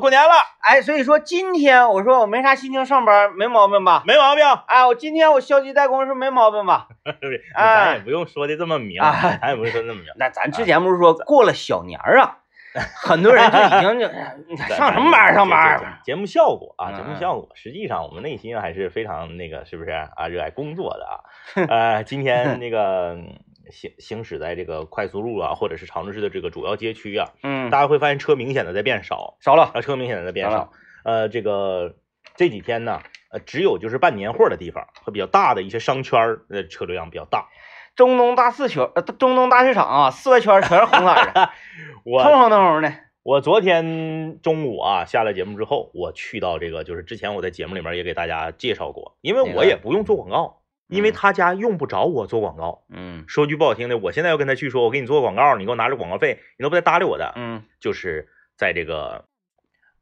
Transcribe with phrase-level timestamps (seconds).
[0.00, 0.30] 过年了，
[0.60, 4.02] 哎，所以说今天我说我没啥心情上班，没毛病吧？
[4.06, 4.44] 没毛病。
[4.66, 6.88] 哎，我今天我消极怠工是没毛病吧？
[7.54, 10.06] 咱也不用说的这么明，哎咱也不用说那么明。
[10.16, 12.38] 那咱之前不是说过了小年儿啊，
[13.02, 15.98] 很多人就已经就 上什么班儿上班儿？
[16.02, 17.48] 节目效果啊，嗯节目效果。
[17.54, 20.28] 实际上我们内心还是非常那个，是不是啊？
[20.28, 21.20] 热爱工作的啊。
[21.68, 23.18] 呃，今天那个
[23.70, 29.36] 行行驶在这个快速路啊，或者是长春市的这个主要街区啊，嗯，大家会发现车明显的在变少。
[29.40, 29.70] 少了。
[29.74, 30.72] 啊，车明显的在变少。
[31.04, 31.96] 呃，这个
[32.36, 37.48] 这几天呢，呃，只有就是办年货的地方和比较大的一些商圈儿，呃，车流量比较大。
[37.96, 41.50] 中东大四圈，呃，中东大市场啊，四外圈全是红色的，
[42.04, 42.92] 我腾腾腾腾的。
[43.22, 50.59] 我昨天中午啊下了节目之后，我去到这个，就是之前我在节目里面也给大家介绍过，因为我也不用做广告，
[50.90, 52.84] 因为嗯他家用不着我做广告。
[52.88, 57.32] 嗯说句不好听的，我现在要跟他去说，我给你做个广告，你给我拿着广告费，你都不带搭理我的。
[57.36, 59.24] 嗯就是在这个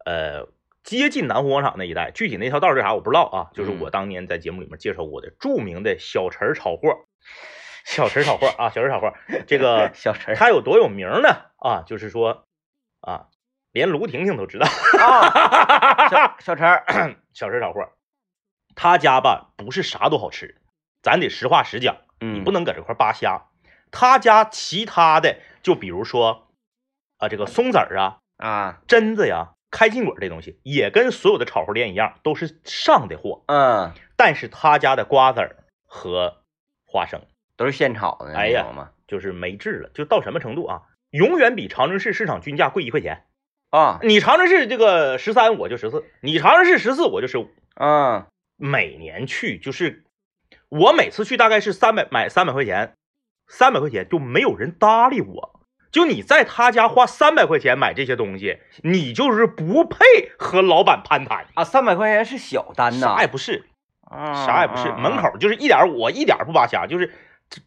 [0.05, 0.49] 呃
[0.83, 3.51] 接近南湖广场那一带，具体那条道是啥我不知道啊。
[3.55, 7.07] 就是嗯我当年在节目里面介绍过的著名的小陈炒货，
[7.85, 9.13] 小陈炒货啊，小陈炒货，
[9.47, 11.29] 这个 小陈他有多有名呢？
[11.59, 12.47] 啊，就是说
[13.01, 13.27] 啊，
[13.73, 16.85] 连卢婷婷都知道，啊，小小陈儿，
[17.35, 17.93] 小陈炒货，
[18.75, 20.61] 他家吧不是啥都好吃，
[21.03, 21.97] 咱得实话实讲。
[22.21, 23.47] 你嗯不能搁这块扒瞎。
[23.91, 26.49] 他家其他的，就比如说
[27.19, 33.45] 啊，这个松子儿啊、啊，榛子呀、开心果这东西，也跟所有的炒货店一样，都是上的货。
[33.47, 36.43] 嗯，但是他家的瓜子儿和
[36.85, 37.23] 花生
[37.57, 38.93] 都是现炒的，哎呀。
[39.07, 40.83] 就是没治了，就到什么程度啊？
[41.09, 43.25] 永远比长春市市场均价贵一块钱。
[43.71, 47.49] 啊，你长春市这个十三，我就十四；你长春市十四，我就十五。
[47.77, 48.27] 嗯
[48.59, 50.05] 每年去就是，
[50.69, 52.95] 我每次去大概是三百买三百块钱，
[53.47, 55.61] 三百块钱就没有人搭理我。
[55.91, 59.97] 就你在他家花三百块钱买这些东西，你就是不配
[60.39, 63.65] 和老板攀谈，啊，三百块钱是小单呐啥，也不是，
[64.03, 67.15] 啊啥也不是，啊门口就是一点我一点不扒瞎，就是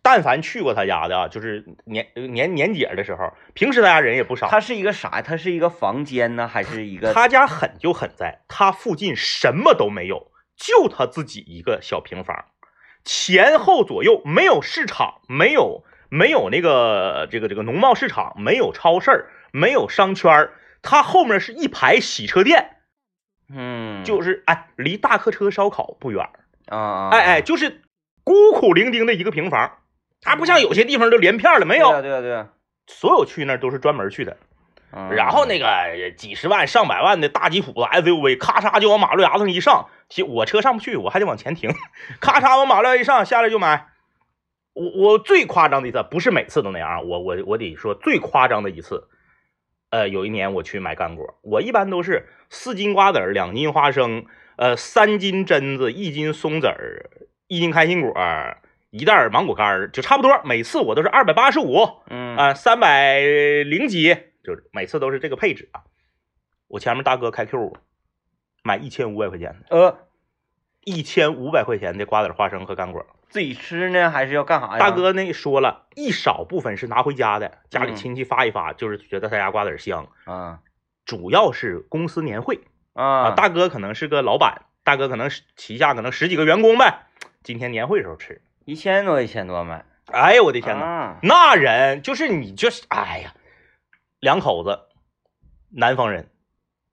[0.04, 4.48] 但凡去过他家的啊，就是年年年节的时候，平时他家人也不少。
[4.48, 5.22] 他是一个啥呀？
[5.24, 7.16] 它是一个房间呢，还是一个？
[7.16, 12.46] 他家狠就狠在，他附近什么都没有，就他自己一个小平房，
[13.04, 22.78] 前后左右没有市场，没有没有那个这个这个农贸市场，没有超市儿，没有商圈儿，他后面是一排洗车店，
[23.54, 26.32] 嗯，就是哎，离大客车烧烤不远儿，
[26.68, 27.82] 啊啊，哎哎，就是
[28.24, 29.80] 孤苦伶仃的一个平房，
[30.22, 32.50] 它不像有些地方都连片儿了，没对啊有，对啊对啊，
[32.88, 34.38] 所有去那儿都是专门去的。
[34.94, 41.72] 嗯然后那个几十万、上百万的大吉普子 SUV，咔嚓就往马路牙子上一上，其我车上不去，我还得往前停，
[42.20, 43.88] 咔嚓往马路牙一上，下来就买。
[44.74, 49.10] 我我最夸张的一次，不是每次都那样啊，我我我得说最夸张的一次，
[49.90, 54.26] 呃，有一年我去买干果，我一般都是四斤瓜子儿，两斤花生，
[54.56, 57.10] 呃，三斤榛子，一斤松子儿，
[57.48, 58.14] 一斤开心果，
[58.92, 60.42] 一袋芒果干儿，就差不多。
[60.46, 65.84] 每次我都是二百八十五，嗯啊，三百零几，就是每次都是这个配置啊。
[66.68, 67.78] 我前面大哥开 Q 五，
[68.64, 69.98] 买一千五百块钱的，呃，
[70.84, 73.06] 一千五百块钱的瓜子、花生和干果。
[73.30, 74.78] 自己吃呢，还是要干啥呀？
[74.78, 80.08] 大哥那说了一少部分是拿回家的，家里嗯亲戚发一发，就是觉得他家瓜子香。
[80.26, 80.60] 啊
[81.04, 82.62] 主要是公司年会
[82.94, 87.08] 啊，啊，大哥可能是个老板，大哥可能是旗下可能十几个员工呗。
[87.44, 90.86] 今天年会时候吃，一千多一千多买，哎呦我的天哪！
[90.86, 91.18] 呐！
[91.24, 93.34] 那人就是你就是哎呀，
[94.22, 94.80] 两口子，
[95.70, 96.30] 南方人，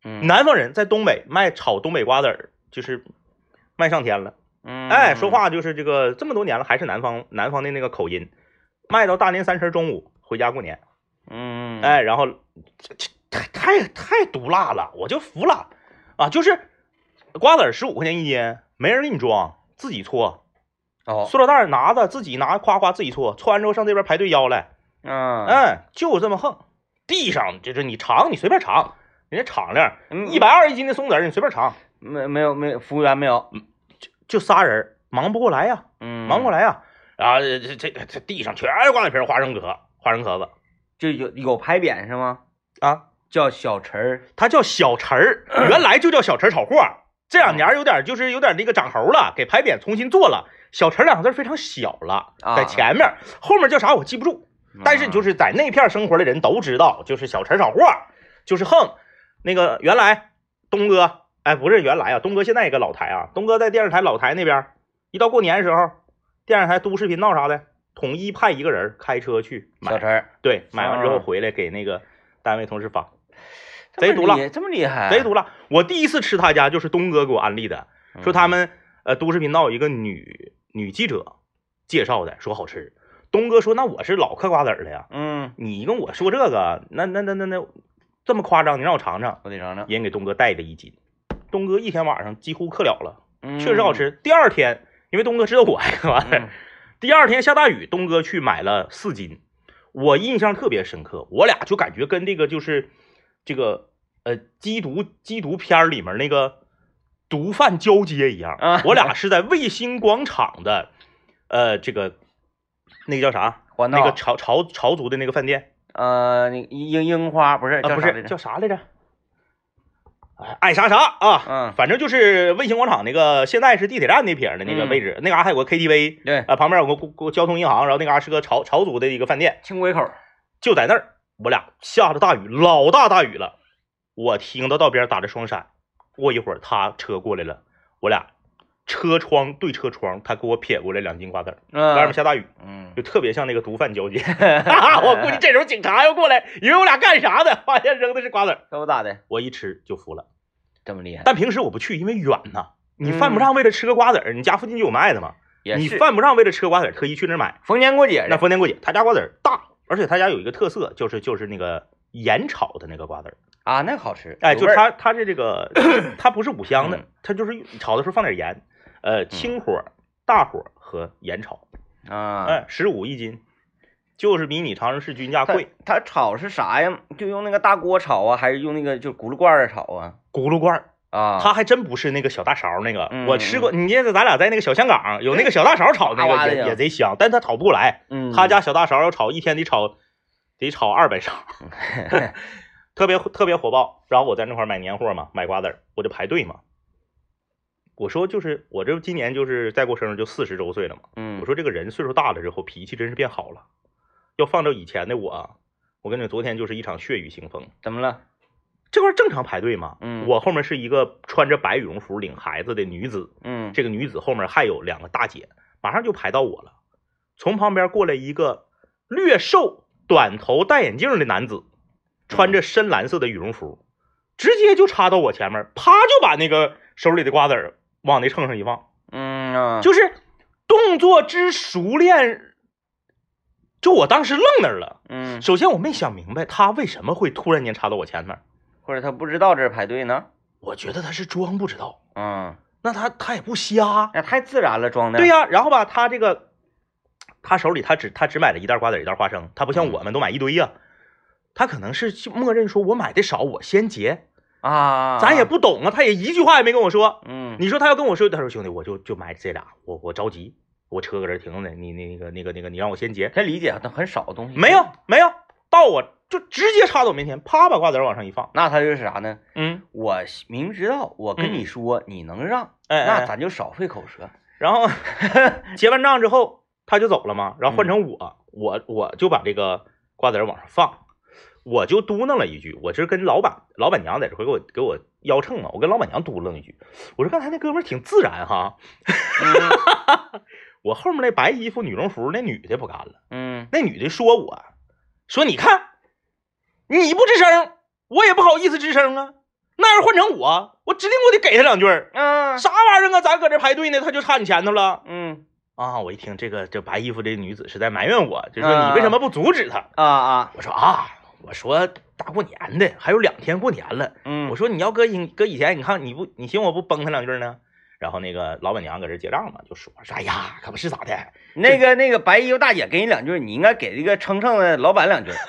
[0.03, 3.05] 嗯南方人在东北卖炒东北瓜子儿，就是
[3.77, 4.34] 卖上天了。
[4.65, 8.31] 嗯，哎，说话就是这个这么多年了，还是南方南方的那个口音，
[8.89, 10.81] 卖到大年三十中午回家过年。
[11.31, 12.27] 嗯，哎，然后
[12.78, 15.69] 这这太太太毒辣了，我就服了
[16.16, 16.31] 啊！
[16.31, 16.71] 就是
[17.34, 20.47] 瓜子十五块钱一斤，没人给你装，自己搓，
[21.05, 24.71] 哦，塑料袋拿着自己拿，夸夸自己搓，搓完之后上这边排队要来。
[25.03, 26.59] 嗯嗯，就这么横，
[27.09, 28.95] 地上就是你尝，你随便尝，
[29.31, 33.51] 人家敞亮，嗯一百二一斤的松子儿你随便尝，没没有没有服务员没有，
[34.28, 36.83] 就仨人忙不过来呀，嗯，忙不过来呀。
[37.16, 40.49] 然后这这这这地上全是瓜子皮儿、花生壳、花生壳子
[40.99, 42.39] 就有有牌匾是吗？
[42.81, 46.77] 啊，叫小陈儿，它叫小陈儿，原来就叫小陈炒货，
[47.28, 50.49] 这两年有点就是有点那个长猴了，给牌匾重新做了。
[50.71, 54.47] 小陈两个字非常小了，啊在前面，后面叫啥我记不住。
[54.84, 57.80] 但是就是是在那片生活的人都知道，就是小陈炒货，
[58.44, 58.94] 就是横。
[59.42, 60.30] 那个原来
[60.70, 64.66] 东哥，哎，不是原来啊，东哥现在也个老台啊，东哥在电视台老台那边，
[65.10, 65.91] 一到过年的时候，
[66.44, 67.62] 电视台都市频道啥的，
[67.94, 72.03] 统一派一个人开车去买，小陈，对，买完之后啊回来给那个
[72.42, 73.10] 单位同事发。
[73.94, 75.47] 贼毒辣这么厉这么厉害，贼毒辣。
[75.68, 77.86] 我第一次吃他家就是东哥给我安利的，
[78.22, 78.70] 说他们
[79.04, 81.36] 呃都市频道有一个女女记者
[81.86, 82.92] 介绍的，说好吃。
[83.30, 87.66] 东哥说那我是老嗑瓜子儿的呀，嗯，你跟我说这个，那那那那那
[88.25, 89.41] 这么夸张，你让我尝尝。
[89.45, 90.95] 我得尝尝，人给东哥带了一斤，
[91.51, 94.10] 东哥一天晚上几乎嗑了了，嗯确实好，吃。
[94.22, 96.48] 第二天，因为东哥知道我爱嗑瓜子儿，嗯
[97.01, 99.41] 第二天下大雨，东哥去买了四斤，
[99.92, 101.28] 我印象特别深刻。
[101.30, 102.91] 我俩就感觉跟这个就是
[103.45, 103.91] 这个
[104.25, 106.66] 呃缉毒缉毒片儿里面那个
[107.28, 108.83] 毒贩交接一样啊。
[108.84, 110.89] 我俩是在卫星广场的
[111.47, 112.16] 呃这个
[113.09, 113.63] 那个叫啥？
[113.75, 118.78] 环那个朝朝朝族的那个饭店呃，那樱樱花不是啊，不是叫啥来着叫啥来着？
[120.37, 121.43] 哎，爱啥啥啊！
[121.49, 130.11] 嗯反正就是卫星广场那个，现在是地铁站那撇的那个嗯位置，那嘎还有个 KTV，对，啊，旁边有个交通银行，然后那嘎是个朝朝族的一个饭店，轻轨口，
[130.61, 133.59] 就在那儿，我俩下着大雨，老大大雨了，
[134.15, 135.69] 我听到道边打着双闪，
[136.15, 137.63] 过一会儿他车过来了，
[138.01, 138.27] 我俩
[138.89, 141.57] 车窗对车窗，他给我撇过来两斤瓜子儿，
[141.95, 142.89] 外面嗯下大雨，嗯。
[142.97, 144.19] 就特别像那个毒贩交接，
[145.05, 150.27] 我估计这时候警察要过来，以为我俩干啥呢， 发现扔的是瓜子儿，可不咋的，我一吃就服了。
[150.85, 152.71] 这么厉害，但平时我不去，因为远呐。
[152.97, 155.35] 你犯不上为了吃个瓜子儿，你家附近就有卖的嘛。
[155.63, 157.61] 你犯不上为了吃个瓜子儿特意去那买。
[157.63, 163.37] 逢年过节，那逢年过节，他家瓜子儿大，而且他家有一个特色，就是就是那个盐炒的那个瓜子儿。
[163.63, 165.71] 啊，那个好吃，哎，就它它是这个，
[166.19, 168.63] 它不是五香的嗯，它就是炒的时候放点盐，
[169.03, 169.84] 呃，轻火、
[170.27, 171.60] 大火和盐炒，
[172.09, 173.41] 啊，哎，十五一斤，
[174.16, 175.68] 就是比你长春市均价贵。
[175.84, 177.00] 它炒是啥呀？
[177.16, 180.15] 就用那个大锅炒啊，还是用那个就轱辘罐儿炒啊？
[180.33, 183.71] 轱辘罐儿，啊，它还真不是那个小大勺那个，嗯我吃过。
[183.72, 188.03] 你记得咱俩在那个小香港有那个小大勺炒那个 也也贼香，但它炒不过来。
[188.10, 189.94] 嗯，他家小大勺要炒一天得炒
[190.59, 191.33] 得炒二百勺，
[192.94, 194.04] 特别特别火爆。
[194.09, 196.56] 然后我在那块儿买年货嘛，买瓜子儿，我就排队嘛。
[197.98, 201.03] 我说就是我这今年就是再过生日就四十周岁了嘛。
[201.16, 203.66] 嗯，我说这个人岁数大了之后脾气真是变好了。
[204.36, 205.59] 要放到以前的我，
[206.00, 207.66] 我跟你昨天就是一场血雨腥风。
[207.83, 208.22] 怎么了？
[208.91, 215.48] 这块儿正常排队吗，嗯我后面是一个穿着白羽绒服领孩子的女子，嗯，这个女子后面还有两个大姐，
[215.83, 216.74] 马上就排到我了。
[217.36, 218.66] 从旁边过来一个
[219.09, 221.65] 略瘦、短头、戴眼镜的男子，
[222.28, 223.84] 穿着深蓝色的羽绒服，
[224.36, 230.15] 直接就插到我前面，啪就把那个手里的瓜子儿往那秤上一放，嗯啊，就是
[230.66, 232.54] 动作之熟练。
[233.80, 235.00] 就我当时愣那儿了。
[235.09, 238.39] 嗯，首先我没想明白他为什么会突然间插到我前面，
[238.80, 240.27] 或者他不知道这儿排队呢？
[240.60, 245.18] 我觉得他是装不知道，嗯，那他他也不瞎，那太自然了，装的。
[245.18, 246.48] 对呀、然后吧，他这个，
[247.41, 250.72] 他手里他只他只买了一袋瓜子，一袋花生，他不像嗯我们都买一堆呀、
[251.54, 254.27] 他可能是默认说我买的少，我先结，
[254.60, 257.21] 啊，咱也，不懂啊，他也一句话也没跟我说。
[257.26, 260.55] 嗯，你说他要跟我说，他说兄弟，我就就买这俩，我我着急，
[260.88, 263.28] 我车搁这停着呢，你那个那个那个，你让我先结。
[263.28, 264.59] 他理解，但很少的东西。
[264.59, 265.31] 没有，没有，
[265.71, 268.50] 到我就直接插到我面前，啪把瓜子往上一放。
[268.55, 269.38] 那他就是啥呢？
[269.55, 270.16] 嗯，我
[270.49, 274.28] 明知道，我跟嗯你说，你能让，哎，那哎咱就少费口舌。
[274.59, 274.88] 然后
[275.76, 279.85] 结完账之后，他就走了嘛，然后换嗯成我，我我就把这个
[280.16, 280.99] 瓜子往上放，
[281.68, 286.76] 我就嘟囔了一句，我这跟老板老板娘在这块给我给我腰秤嘛，我跟老板娘嘟囔一句，
[287.16, 290.40] 我说刚才那哥们儿挺自然哈，嗯。
[290.82, 293.66] 我后面那白衣服女绒服那女的不干了，嗯。
[293.72, 294.64] 那女的说我
[295.26, 295.88] 说你看
[296.87, 297.72] 你不吱声，
[298.08, 299.34] 我也不好意思吱声啊，
[299.76, 302.58] 那要换成我，我指定我得给他两句儿，嗯。
[302.58, 305.02] 啥玩意儿啊，咱搁这排队呢，他就插你前头了。
[305.06, 305.44] 嗯。
[305.75, 306.00] 啊！
[306.00, 309.84] 我一听这个这白衣服这女子是在埋怨我，就说你为什么不阻止他？
[309.96, 310.52] 啊啊。
[310.56, 311.06] 我说啊，
[311.42, 317.57] 我说大过年的还有两天过年了，嗯，我说你要搁以搁以前，你看你不你寻我不崩他两句呢？
[317.99, 321.16] 然后那个老板娘搁这结账嘛，就说说哎呀，可不是咋的，
[321.54, 325.33] 那个那个白衣服大姐给你两句，你应该给这个称称的老板两句。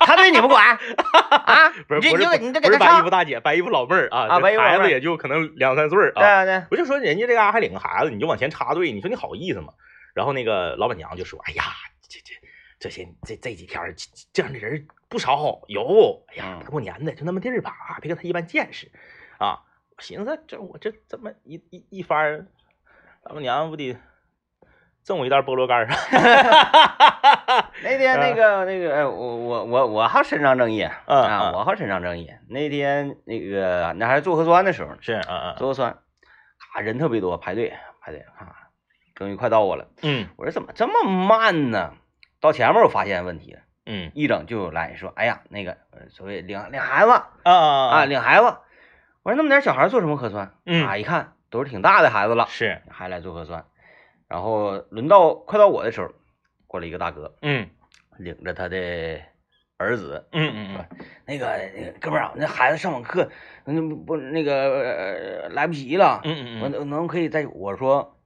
[0.00, 0.76] 他对你不管
[1.46, 1.70] 啊？
[1.86, 3.10] 不是不是你就给他不是白衣服。
[3.10, 6.44] 大姐，白衣服老妹儿啊，啊白衣服孩子也就可能两三岁啊对啊。
[6.44, 9.72] 对，我就说人家这嘎还领个孩子，你就往前插队，你说你好意思吗？
[10.12, 11.62] 然后那个老板娘就说：“哎呀，
[12.08, 12.34] 这这
[12.80, 16.24] 这些这这几天这这样的人不少，有。
[16.28, 18.90] 哎呀，嗯大过年的就那么地儿吧，啊别跟他一般见识
[19.38, 19.60] 啊。”
[19.94, 22.46] 我寻思这我这这么一一一番儿，
[23.24, 23.98] 老板娘不得
[25.02, 27.70] 赠我一袋菠萝干儿哈？
[27.82, 32.30] 那天那个那个，哎，我我我我好伸张正义啊，嗯啊嗯我好伸张正义。
[32.48, 35.98] 那天那个那还是做核酸的时候呢，是，嗯嗯做核酸，
[36.74, 38.70] 啊人特别多，排队排队啊，
[39.14, 39.88] 终于快到我了。
[40.02, 41.94] 嗯我说怎么这么慢呢？
[42.40, 44.12] 到前面我发现问题了，嗯。
[44.14, 48.56] 一整就来说，哎呀，那个呃所谓领领孩子啊啊啊，领孩子。
[49.22, 50.54] 我说那么点小孩做什么核酸？
[50.64, 50.86] 嗯。
[50.86, 52.80] 啊，一看都是挺大的孩子了，是。
[52.88, 53.64] 还来做核酸。
[54.28, 56.08] 然后轮到快到我的时候，
[56.68, 57.68] 过来一个大哥，嗯。
[58.16, 59.20] 领着他的
[59.78, 60.98] 儿子，嗯嗯嗯。
[61.26, 63.30] 那个那个哥们儿啊，那孩子上网课，
[63.64, 68.19] 那不不那个、呃、来不及了，嗯嗯我能能可以再我说，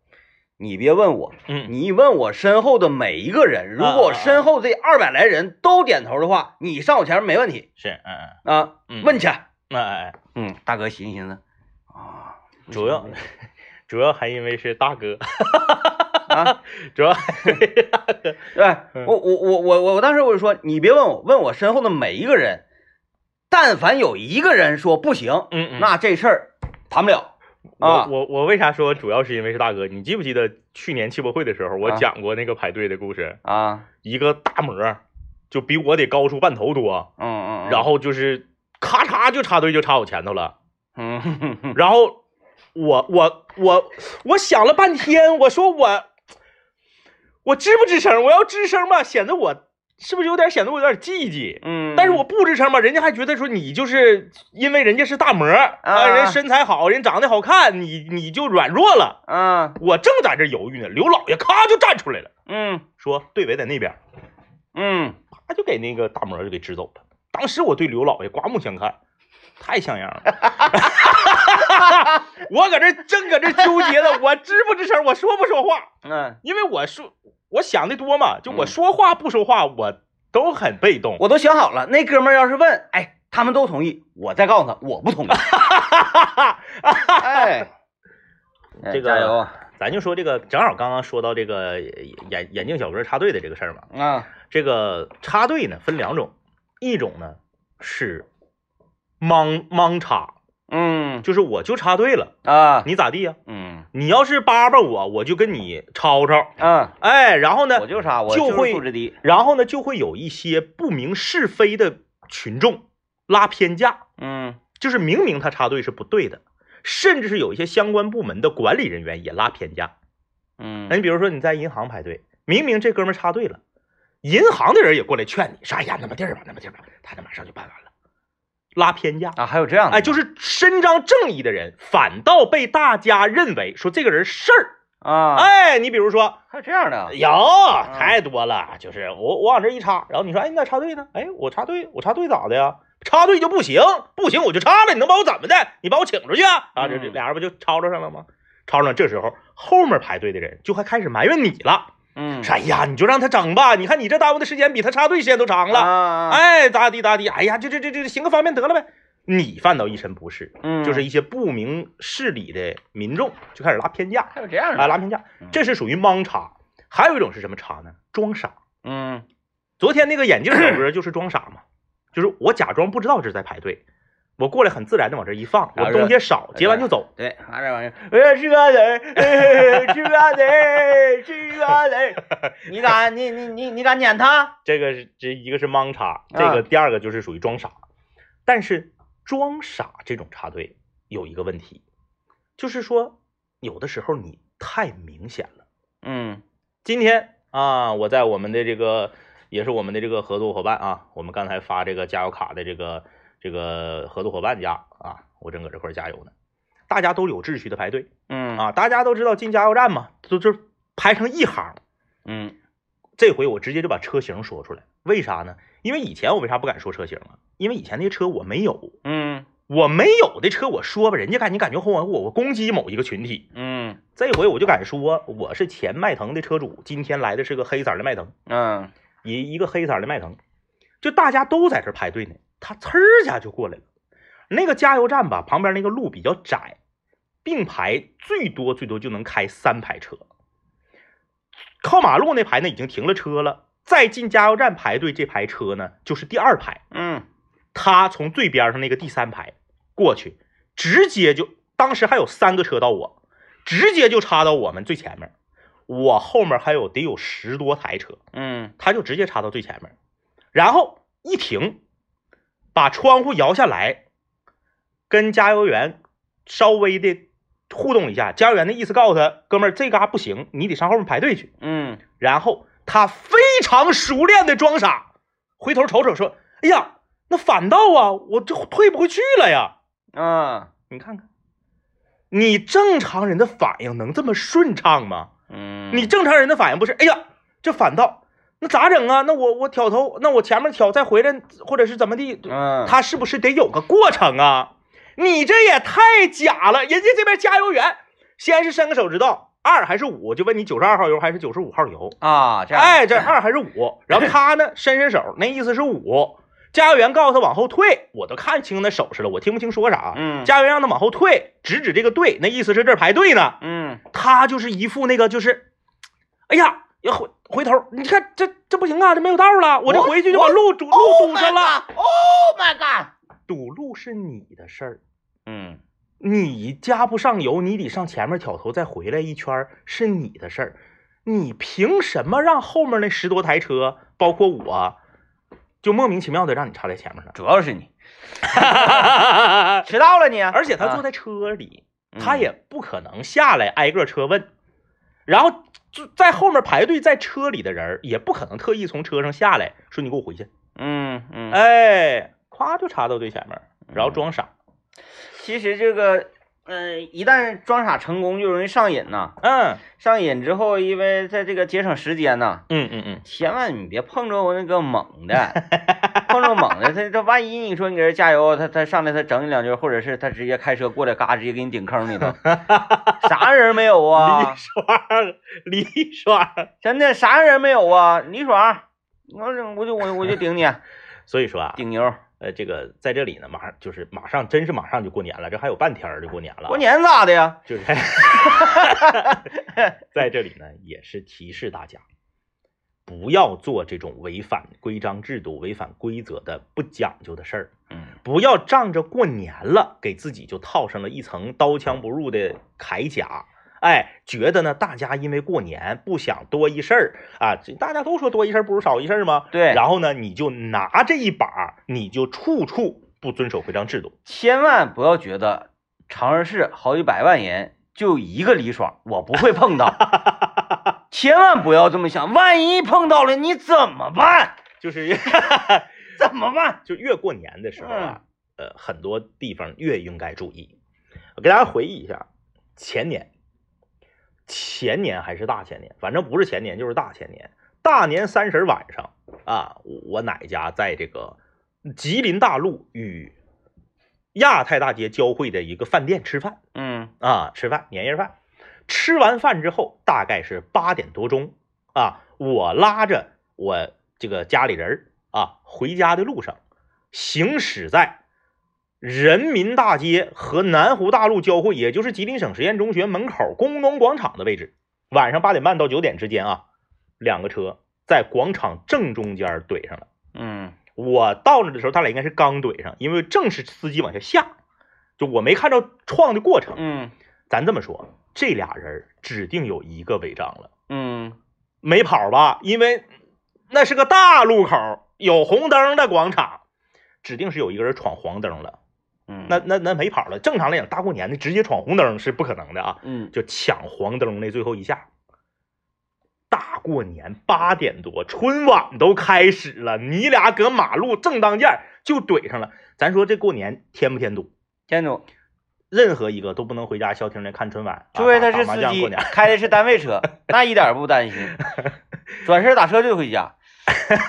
[0.64, 1.66] 你别问我，嗯。
[1.68, 8.56] 你问我身后的每一个人，如果身后这二百来人都点头的话，你上我前面没问题是嗯嗯。
[8.56, 9.02] 啊，嗯。
[9.04, 9.28] 问去。
[9.68, 11.38] 那嗯，大哥寻思寻思
[11.86, 12.36] 啊，
[12.70, 13.06] 主要
[13.86, 15.18] 主要还因为是大哥，
[16.28, 16.62] 啊，
[16.94, 19.04] 主要还是大哥，对嗯。
[19.06, 22.64] 我我我我我我当时我就说，你别问我，问我身后的每一个人，
[23.50, 26.50] 但凡有一个人说不行，嗯嗯，那这事儿
[26.88, 27.33] 谈不了我
[27.78, 28.06] 啊。
[28.06, 29.86] 我我为啥说主要是因为是大哥？
[29.86, 33.38] 你记不记得去年汽博会的时候，我啊讲过那个排队的故事？
[33.42, 34.74] 啊，一个大模
[35.50, 38.48] 就比我得高出半头多，嗯嗯，然后就是
[38.80, 40.58] 咔嚓就插队就插我前头了，
[40.96, 42.24] 嗯然后
[42.72, 43.90] 我我我
[44.24, 46.04] 我想了半天，我说我
[47.44, 48.24] 我吱不吱声？
[48.24, 49.64] 我要吱声吧，显得我
[49.98, 51.58] 是不是有点显得我有点积极？
[51.62, 59.22] 嗯，但是我不吱声吧，人家还觉得说你就是因为人家是大模啊，人身材好，人长得好看，你你就软弱了。
[59.26, 63.94] 啊，我正在这犹豫呢，刘老爷咔就站出来了，嗯说队尾在那边，
[64.74, 65.14] 嗯
[65.46, 67.02] 啪就给那个大模就给支走了。
[67.30, 68.94] 当时我对刘老爷刮目相看，
[69.60, 70.22] 太像样了。
[72.50, 75.78] 我搁这正搁这纠结呢，我吱不吱声，我说不说话？
[76.02, 77.12] 嗯，因为我说
[77.48, 80.00] 我想的多嘛，就我嗯说话不说话，我
[80.32, 81.16] 都很被动。
[81.20, 85.28] 我都想好了，那哥们儿要是问，哎，他们都同意，我再告诉他我不同意。
[86.82, 87.70] 哎，
[88.92, 89.54] 这个加油啊！
[89.78, 93.82] 咱就说这个，正好刚刚说到这个眼眼镜小哥插队的这个事儿嘛。
[94.02, 96.32] 啊，这个插队呢分两种，
[96.80, 97.34] 一种呢
[97.80, 98.24] 是
[99.20, 100.34] 盲盲插，
[100.76, 103.36] 嗯就是我就插队了，啊，你咋地呀？
[103.46, 109.14] 嗯你要是叭叭我，我就跟你吵吵，嗯，哎，然后呢我，就啥，我就会素质低。
[109.22, 112.86] 然后呢就会有一些不明是非的群众
[113.28, 116.40] 拉偏架，嗯就是明明他插队是不对的，
[116.82, 119.92] 甚至是有一些相关部门的管理人员也拉偏架。
[120.58, 123.60] 嗯那你比如说你在银行排队，明明这哥们儿插队了，
[124.22, 127.83] 银行的人也过来劝你，说哎呀那么地儿吧，那么地儿吧，他那马上就办完了，
[128.74, 129.30] 拉偏架。
[129.36, 135.10] 啊，还有这样的，哎，就是伸张正义的人，反倒被大家认为说这个人事儿。
[135.10, 137.28] 啊，哎，你比如说还有这样的，有
[137.92, 141.06] 太多了，就是我我往这一插，然后你说哎你咋插队呢？
[141.12, 142.76] 哎我插队我插队咋的呀？
[143.04, 143.82] 插队就不行，
[144.16, 145.54] 不行我就插了，你能把我怎么的？
[145.82, 146.70] 你把我请出去啊？
[146.74, 148.24] 啊这俩人不就吵吵上了吗？
[148.66, 151.88] 吵吵上，这时候后面排队的人就还开始埋怨你了。
[152.16, 158.86] 嗯，说哎呀，你就让他整吧，你看你这耽误的时间比他插队时间都长了，啊，哎，咋地咋地，哎呀，就这这这行个方便得了呗。
[159.26, 165.24] 你犯到一身不是，嗯，就是一些不明事理的民众就开始拉偏架，还有这样啊，的，拉偏架。
[165.40, 166.52] 嗯，这是属于盲插。
[166.88, 167.92] 还有一种是什么插呢？
[168.12, 168.54] 装傻。
[168.84, 169.22] 嗯。
[169.76, 171.62] 昨天那个眼镜小哥就是装傻嘛，
[172.14, 173.84] 就是我假装不知道这是在排队，
[174.36, 177.12] 我过来很自然的往这一放，我然后东西少，结完就走。
[177.16, 178.78] 对，拿这玩意儿，哎，吃瓜子
[179.94, 182.14] 吃瓜子儿，吃瓜子儿，
[182.70, 184.58] 你敢，你你你你敢撵他？
[184.64, 187.70] 这个是这一个是盲插，这啊个第二个就是属于装傻。
[188.44, 188.92] 但是
[189.24, 190.76] 装傻这种插队
[191.08, 191.82] 有一个问题，
[192.56, 193.20] 就是说
[193.60, 195.64] 有的时候你太明显了。
[196.02, 196.42] 嗯
[196.82, 199.12] 今天啊，我在我们的这个
[199.48, 203.04] 也是我们的这个合作伙伴啊，我们刚才发这个加油卡的这个
[203.44, 206.32] 这个合作伙伴家啊，我正搁这块加油呢。
[206.88, 210.56] 大家都有秩序的排队嗯啊，大家都知道进加油站嘛，就就
[210.96, 211.74] 排成一行。
[212.24, 212.54] 嗯
[213.18, 215.56] 这回我直接就把车型说出来，为啥呢？
[215.82, 217.36] 因为以前我为啥不敢说车型啊？
[217.58, 223.50] 因为以前那些车我没有，嗯我没有的车我说吧，人家感你感觉我我我攻击某一个群体。
[223.54, 228.32] 嗯这回我就敢说，我是前迈腾的车主，今天来的是个黑色的迈腾。
[228.46, 228.90] 嗯
[229.22, 230.34] 一一个黑色的迈腾，
[231.02, 232.34] 就大家都在这排队呢，
[232.66, 233.82] 他呲儿一下就过来了。
[234.48, 236.78] 那个加油站吧，旁边那个路比较窄，
[237.42, 240.16] 并排最多最多就能开三排车。
[241.82, 246.80] 靠马路那排呢已经停了车了，再进加油站排队这排车呢就是第二排。
[246.90, 247.26] 嗯
[247.74, 249.52] 他从最边上那个第三排
[249.94, 250.38] 过去，
[250.74, 253.28] 直接就当时还有三个车到我，
[253.66, 255.34] 直接就插到我们最前面。
[255.86, 259.98] 我后面还有得有十多台车，嗯他就直接插到最前面，
[260.50, 261.82] 然后一停，
[262.74, 264.04] 把窗户摇下来，
[265.08, 266.02] 跟加油员
[266.44, 267.28] 稍微的
[267.72, 268.32] 互动一下。
[268.32, 271.54] 加油员的意思告诉他，哥们儿这嘎不行，你得上后面排队去。
[271.60, 275.12] 嗯然后他非常熟练的装傻，
[275.56, 276.96] 回头瞅瞅说，哎呀，
[277.28, 279.76] 那反倒啊，我这退不回去了呀。
[280.12, 281.28] 啊你看看，
[282.28, 285.30] 你正常人的反应能这么顺畅吗？
[285.48, 287.18] 嗯，你正常人的反应不是，哎呀，
[287.62, 288.23] 这反道，
[288.64, 289.20] 那咋整啊？
[289.26, 292.40] 那我我挑头，那我前面挑再回来，或者是怎么地？
[292.44, 294.70] 嗯，他是不是得有个过程啊？
[295.16, 296.80] 你这也太假了！
[296.80, 297.96] 人家这边加油员
[298.38, 302.10] 先是伸个手指头，二还是五，就问你九十二号油还是九十五号油？
[302.20, 306.38] 啊，这样，哎，这二还是五，然后他呢伸伸手，那意思是五。
[306.72, 310.14] 加油员告诉他往后退，我都看清那手势了，我听不清说啥。
[310.16, 313.54] 嗯加油员让他往后退，指指这个队，那意思是这儿排队呢。
[313.60, 315.70] 嗯他就是一副那个就是，
[316.48, 320.96] 哎呀，要回回头，你看这这不行啊，这没有道了，我这回去就把路堵路
[321.28, 321.84] 堵上了。
[321.94, 323.08] ，Oh my god！
[323.46, 325.00] 堵路是你的事儿，
[325.46, 325.78] 嗯。
[326.18, 330.76] 你加不上油，你得上前面挑头再回来一圈是你的事儿，
[331.24, 334.96] 你凭什么让后面那十多台车，包括我，
[335.82, 337.32] 就莫名其妙的让你插在前面了？
[337.34, 337.90] 主要是你。
[339.84, 342.22] 迟到了你，而且他坐啊在车里，嗯。
[342.22, 344.48] 他也不可能下来挨个车问，
[345.26, 353.60] 然后就在后面排队在车里的人儿也不可能特意从车上下来说你给我回去，嗯嗯，哎，咵就插到最前面，
[353.94, 354.48] 然后装傻，
[355.40, 356.26] 其实这个，
[356.64, 359.34] 呃，一旦装傻成功，就容易上瘾呐。
[359.42, 359.76] 嗯。
[359.98, 365.34] 上瘾之后，因为在这个节省时间呐，嗯嗯嗯，千万你别碰着我那个猛的，
[366.34, 372.34] 碰着猛的，他这万一你说你给人加油，他他上来他整你两句，或者是他直接开车过来，嘎直接给你顶坑里头，
[373.28, 374.54] 啥人没有啊李啊？
[374.56, 374.84] 爽，
[375.64, 376.50] 李爽。
[376.80, 378.18] 真的啥人没有啊？
[378.20, 378.80] 李爽，
[379.26, 380.66] 你看我就我我就顶你，
[381.24, 382.12] 所以说啊，顶牛。
[382.40, 386.66] 呃，这个在这里呢，马上就是马上，真是马上就过年了，这还有半天就过年了。
[386.68, 387.58] 过年咋的呀？
[387.64, 387.82] 就是
[390.12, 392.00] 在这里呢，也是提示大家，
[393.04, 397.70] 不要做这种违反规章制度、违反规则的不讲究的事儿。
[397.90, 403.44] 嗯不要仗着过年了，给自己就套上了一层刀枪不入的铠甲。
[403.80, 409.44] 哎，觉得呢，大家因为过年不想多一事儿啊，这大家都说多一事儿不如少一事儿吗？
[409.52, 414.12] 对然后呢，你就拿这一把，你就处处不遵守规章制度。
[414.24, 415.68] 千万不要觉得
[416.08, 419.94] 长安市好几百万人就一个李爽，我不会碰到。
[421.14, 424.56] 千万不要这么想，万一碰到了你怎么办？
[424.80, 425.16] 就是
[426.18, 426.80] 怎么办？
[426.84, 428.22] 就越过年的时候啊，
[428.56, 430.80] 呃，很多地方越应该注意。
[431.36, 432.26] 我给大家回忆一下，
[432.74, 433.30] 前年、
[434.48, 437.52] 前年还是大前年，反正不是前年就是大前年。
[437.80, 441.36] 大年三十晚上啊，我我奶家在这个
[441.94, 443.32] 吉林大路与
[444.32, 448.34] 亚太大街交汇的一个饭店吃饭嗯啊，吃饭年夜饭。
[448.86, 451.54] 吃完饭之后，大概是八点多钟
[451.92, 456.56] 啊，我拉着我这个家里人儿啊回家的路上，
[457.12, 458.20] 行驶在
[458.98, 464.74] 人民大街和南湖大路交汇，也就是吉林省实验中学门口工农广场的位置。
[465.10, 466.64] 晚上八点半到九点之间啊，
[467.18, 470.06] 两个车在广场正中间怼上了。
[470.32, 474.52] 嗯我到那的时候，他俩应该是刚怼上，因为正是司机往下下，
[475.18, 476.74] 就我没看着撞的过程。
[476.76, 477.10] 嗯
[477.48, 481.32] 咱这么说，这俩人指定有一个违章了，嗯
[481.80, 482.58] 没跑吧？
[482.62, 483.04] 因为
[483.70, 484.76] 那是个大路口，
[485.16, 486.62] 有红灯的广场，
[487.22, 488.80] 指定是有一个人闯黄灯了。
[489.26, 490.38] 嗯，那那那没跑了。
[490.38, 495.08] 正常来讲，大过年的直接闯红灯是不可能的啊，嗯就抢黄灯那最后一下。
[496.50, 502.70] 大过年八点多，春晚都开始了，你俩搁马路正当间就怼上了。
[502.96, 504.52] 咱说这过年添不添堵？
[504.86, 505.24] 建筑，
[505.94, 509.08] 任何一个都不能回家消停的看春晚，啊除非他是司机。
[509.30, 511.56] 开的是单位车， 那一点儿不担心，
[512.44, 513.54] 转身打车就回家，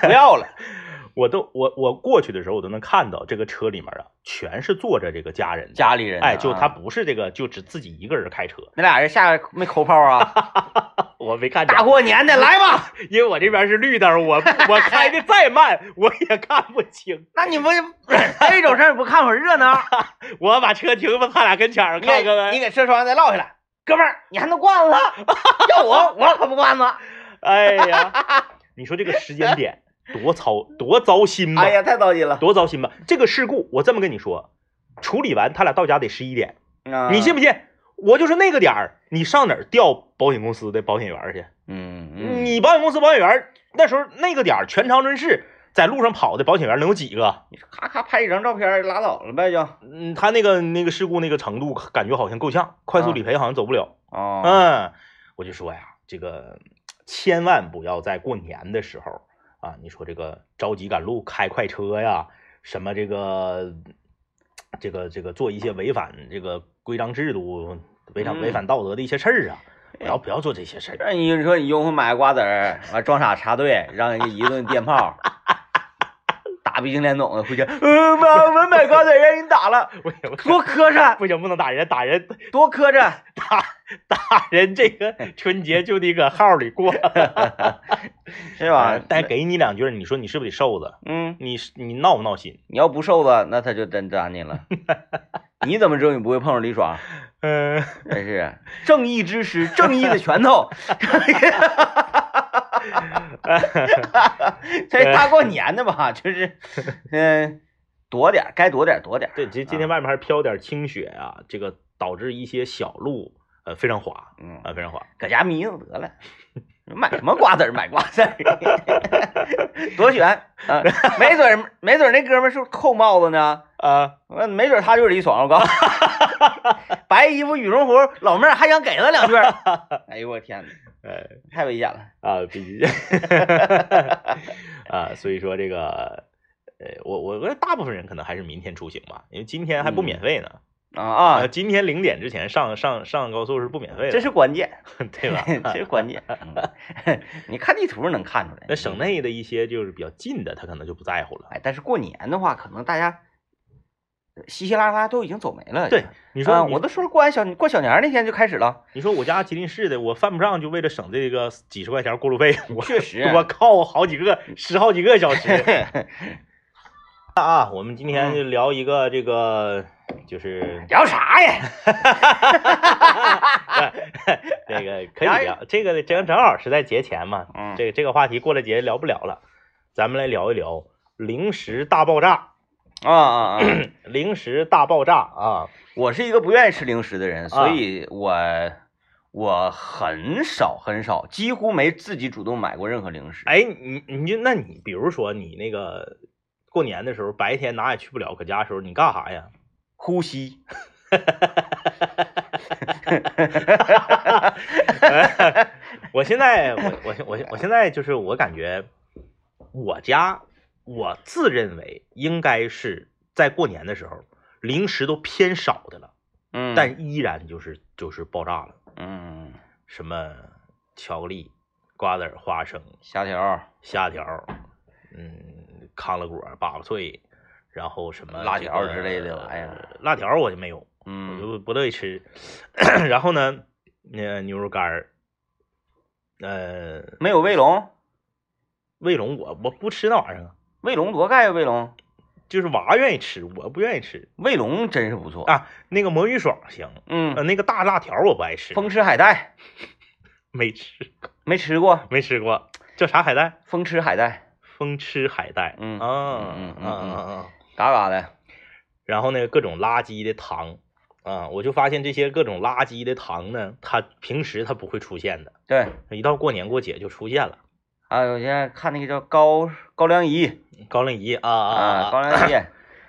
[0.02, 0.46] 不要了。
[1.16, 5.72] 我都我我过去的时候，我都能看到这个车里面啊，全是坐着这个家人。
[5.72, 8.56] 家里人啊哎，就他啊不是这个，就只自己一个人开车。
[8.74, 10.85] 那俩人下来没抠炮啊？
[11.18, 14.36] 我没看见大，过年的来吧， 因为我这边是绿灯，我
[14.68, 17.26] 我开的再慢，我也看不清。
[17.34, 17.68] 那你不
[18.48, 19.78] 这种事儿不看会儿热闹？
[20.40, 22.50] 我把车停到他俩跟前儿你看看呗。
[22.50, 24.96] 给你给车窗再落下来，哥们儿，你还能惯子？
[25.76, 26.84] 要我我可不惯子。
[27.40, 28.12] 哎呀，
[28.76, 31.62] 你说这个时间点多操多糟心吧？
[31.62, 32.36] 哎呀，太糟心了。
[32.38, 32.90] 多糟心吧！
[33.06, 34.50] 这个事故我这么跟你说，
[35.00, 36.56] 处理完他俩到家得十一点，
[37.10, 37.34] 你信？
[37.34, 37.54] 不信？
[37.96, 41.44] 我就是那个点儿，你上哪儿调保险公司的保险员去？
[41.66, 47.44] 嗯嗯，你保险公司保险员那时候那个点儿，全长春市在路上跑的保险员能有几个？
[47.50, 49.68] 你咔咔拍一张照片拉倒了呗就。
[49.82, 53.96] 嗯，他那个那个事故那个程度，感觉好像够呛，快速理赔好像走不了。
[54.10, 54.92] 哦，嗯，
[55.34, 56.58] 我就说呀，这个
[57.06, 59.20] 千万不要在过年的时候
[59.60, 62.26] 啊，你说这个着急赶路开快车呀，
[62.62, 63.72] 什么这个
[64.78, 67.76] 这个这个做一些违反这个规章制度、
[68.14, 69.58] 违反违嗯反道德的一些事儿啊，
[69.98, 70.96] 不要不要做这些事儿。
[71.00, 75.18] 那你说你用户买个瓜子儿，完装傻插队， 让人家一顿电炮，
[76.62, 79.90] 打鼻青脸肿的回家，嗯 妈，我买瓜子儿让人打了，
[80.44, 83.10] 多磕碜，不行，不能打人，打人多磕碜。
[83.34, 83.64] 打
[84.06, 86.92] 打人，这个春节就得搁号里过，
[88.58, 89.02] 是吧呃？
[89.08, 90.98] 但给你两句，你说你是不是得受着？
[91.04, 92.60] 嗯，你你闹不闹心？
[92.68, 94.60] 你要不瘦子，那他就真扎你了。
[95.66, 96.98] 你怎么知道你不会碰上李爽？
[97.40, 100.68] 嗯、 真是正义之师，正义的拳头。
[104.90, 106.58] 这大过年的吧，就是，
[107.12, 107.60] 嗯、
[108.10, 109.30] 躲点，该躲点躲点。
[109.34, 115.00] 对，今今天外面还飘点清雪啊，这个导致一些小路呃非常滑嗯，啊，非常滑。
[115.18, 116.10] 搁家眯着得了。
[116.94, 117.72] 买什么瓜子儿？
[117.72, 118.36] 买瓜子儿，
[119.96, 120.26] 多悬
[120.68, 120.82] 啊！
[121.18, 123.62] 没准儿没准儿那哥们儿是扣帽子呢？
[123.78, 129.52] 啊，呃没准儿他就是李爽，我告诉你， 白衣服羽绒服，老妹儿还想给他两句儿。
[130.08, 130.64] 哎呦我天
[131.02, 132.00] 哪，呃太危险了。
[132.20, 132.84] 啊，必须
[134.88, 136.24] 啊，所以说这个
[136.78, 140.46] 呃，我我觉得大部分人可能还是明天出行吧，因为今天还不免费呢。
[140.46, 140.60] 啊
[140.94, 144.70] 啊，啊，今天零点之前上上上高速是不免费的，这是关键，
[145.12, 145.44] 对吧？
[145.72, 146.22] 这是关键。
[146.28, 148.66] 嗯 你看地图能看出来。
[148.68, 151.48] 那省内的一些就是比较近的，他可能就不在乎了。
[151.50, 153.20] 哎，但是过年的话，可能大家
[154.48, 155.90] 稀稀拉拉都已经走没了。
[155.90, 158.84] 对，你说啊，我都说过完小过小年那天就开始了。
[158.94, 165.86] 你说我家吉林市的，我犯不上就为了省这个几十块钱过路费，我确实，我靠好几个十好几个小时
[167.36, 167.70] 啊！
[167.70, 169.84] 我们今天就聊一个这个，
[170.26, 171.70] 就是聊啥呀？
[174.66, 179.42] 这个可以聊，这个正正好是在节前嘛，嗯，这个这个话题过了节聊不了了，
[179.92, 180.84] 咱们来聊一聊
[181.18, 182.52] 零食大爆炸，
[183.04, 183.60] 啊啊啊！
[184.08, 185.66] 零食大爆炸啊！
[185.94, 188.32] 我是一个不愿意吃零食的人，所啊以我
[189.32, 193.44] 我很少很少，几乎没自己主动买过任何零食。
[193.44, 196.16] 哎，你你就那你比如说你那个
[196.76, 199.48] 过年的时候，白天哪也去不了，搁家的时候你干啥呀？
[199.96, 200.62] 呼吸，
[206.12, 208.84] 我现在我我我我现在就是我感觉
[209.72, 210.42] 我家
[210.84, 214.22] 我自认为应该是在过年的时候
[214.60, 216.12] 零食都偏少的了，
[216.52, 219.50] 嗯，但依然就是就是爆炸了，嗯，
[219.86, 220.34] 什么
[220.94, 221.50] 巧克力、
[221.96, 224.44] 瓜子儿、花生、虾条、虾条，
[225.16, 225.65] 嗯，
[225.96, 227.20] 康乐果、粑粑脆，
[227.70, 232.22] 然后什么辣这个条之类的玩意儿，辣条我就没有，嗯我嗯就不乐意吃。
[233.08, 233.64] 然后呢，
[234.02, 235.10] 那牛肉干儿，
[236.40, 237.90] 呃，没有卫龙，
[238.98, 240.50] 卫龙我我不吃那玩意儿啊，
[240.82, 241.94] 卫龙多盖啊，卫龙，
[242.48, 245.44] 就是娃愿意吃，我不愿意吃卫龙真是不错。
[245.44, 245.68] 啊。
[245.88, 249.54] 那个魔芋爽行，呃，嗯，那个大辣条我不爱吃，风吃海带
[250.52, 251.12] 没吃
[251.44, 253.58] 没吃过，没吃过，叫啥海带？
[253.66, 254.45] 风吃海带，
[254.76, 257.46] 风吃海带，嗯啊嗯嗯嗯啊啊啊！
[257.76, 258.30] 嘎嘎的。
[259.04, 260.78] 然后呢，各种垃圾的糖
[261.22, 267.58] 啊，我就发现这些各种垃圾的糖呢，它平时它不会出现的，对一到过年过节就出现了。
[268.08, 270.58] 啊，我现在看那个叫高高粱饴
[270.88, 272.64] 高粱饴啊啊啊，高粱饴。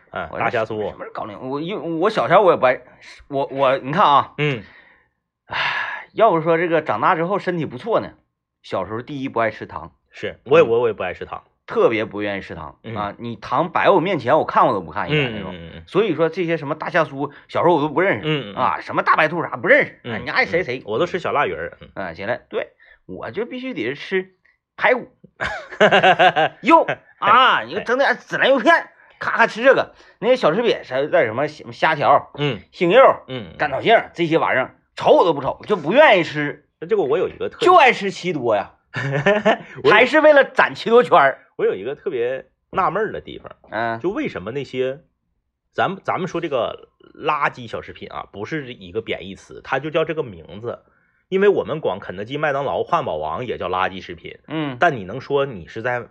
[0.09, 1.49] 啊， 大虾酥什么，是高粱？
[1.49, 2.79] 我因为我小时候我也不爱，
[3.27, 4.63] 我我你看啊，嗯
[5.47, 8.13] 唉，要不说这个长大之后身体不错呢，
[8.63, 13.13] 小时候第一不爱吃糖，是我也我我也不爱吃糖，特别不愿意吃糖嗯啊！
[13.19, 15.53] 你糖摆我面前，我看我都不看一眼那种。
[15.85, 20.81] 所以说这些什么大虾酥，小时候我都不认识嗯嗯啊，什么大白兔啥不认识，啊嗯，你爱谁谁。
[20.85, 22.69] 我都吃小腊鱼儿，嗯啊，行了，对
[23.05, 24.31] 我就必须得是吃
[24.77, 25.11] 排骨
[26.61, 26.87] 肉
[27.19, 29.93] 啊，你整点孜然肉片，咔咔吃这个。
[30.19, 38.71] 那些小食品，啥带什么虾条、嗯杏肉、嗯，干草杏这些玩意儿，瞅我都不瞅，就不愿意吃，那这个我有一个特，就爱吃奇多呀，
[39.91, 41.43] 还是为了攒奇多圈儿。
[41.57, 43.99] 我有一个特别纳闷儿的地方，嗯。
[43.99, 45.01] 就为什么那些，
[45.73, 50.79] 咱们咱们说这个垃圾小食品啊，不是一个贬义词，它就叫这个名字，
[51.27, 54.77] 因为我们管肯德基、麦当劳、汉堡王也叫垃圾食品，嗯。
[54.79, 56.07] 但你能说你是在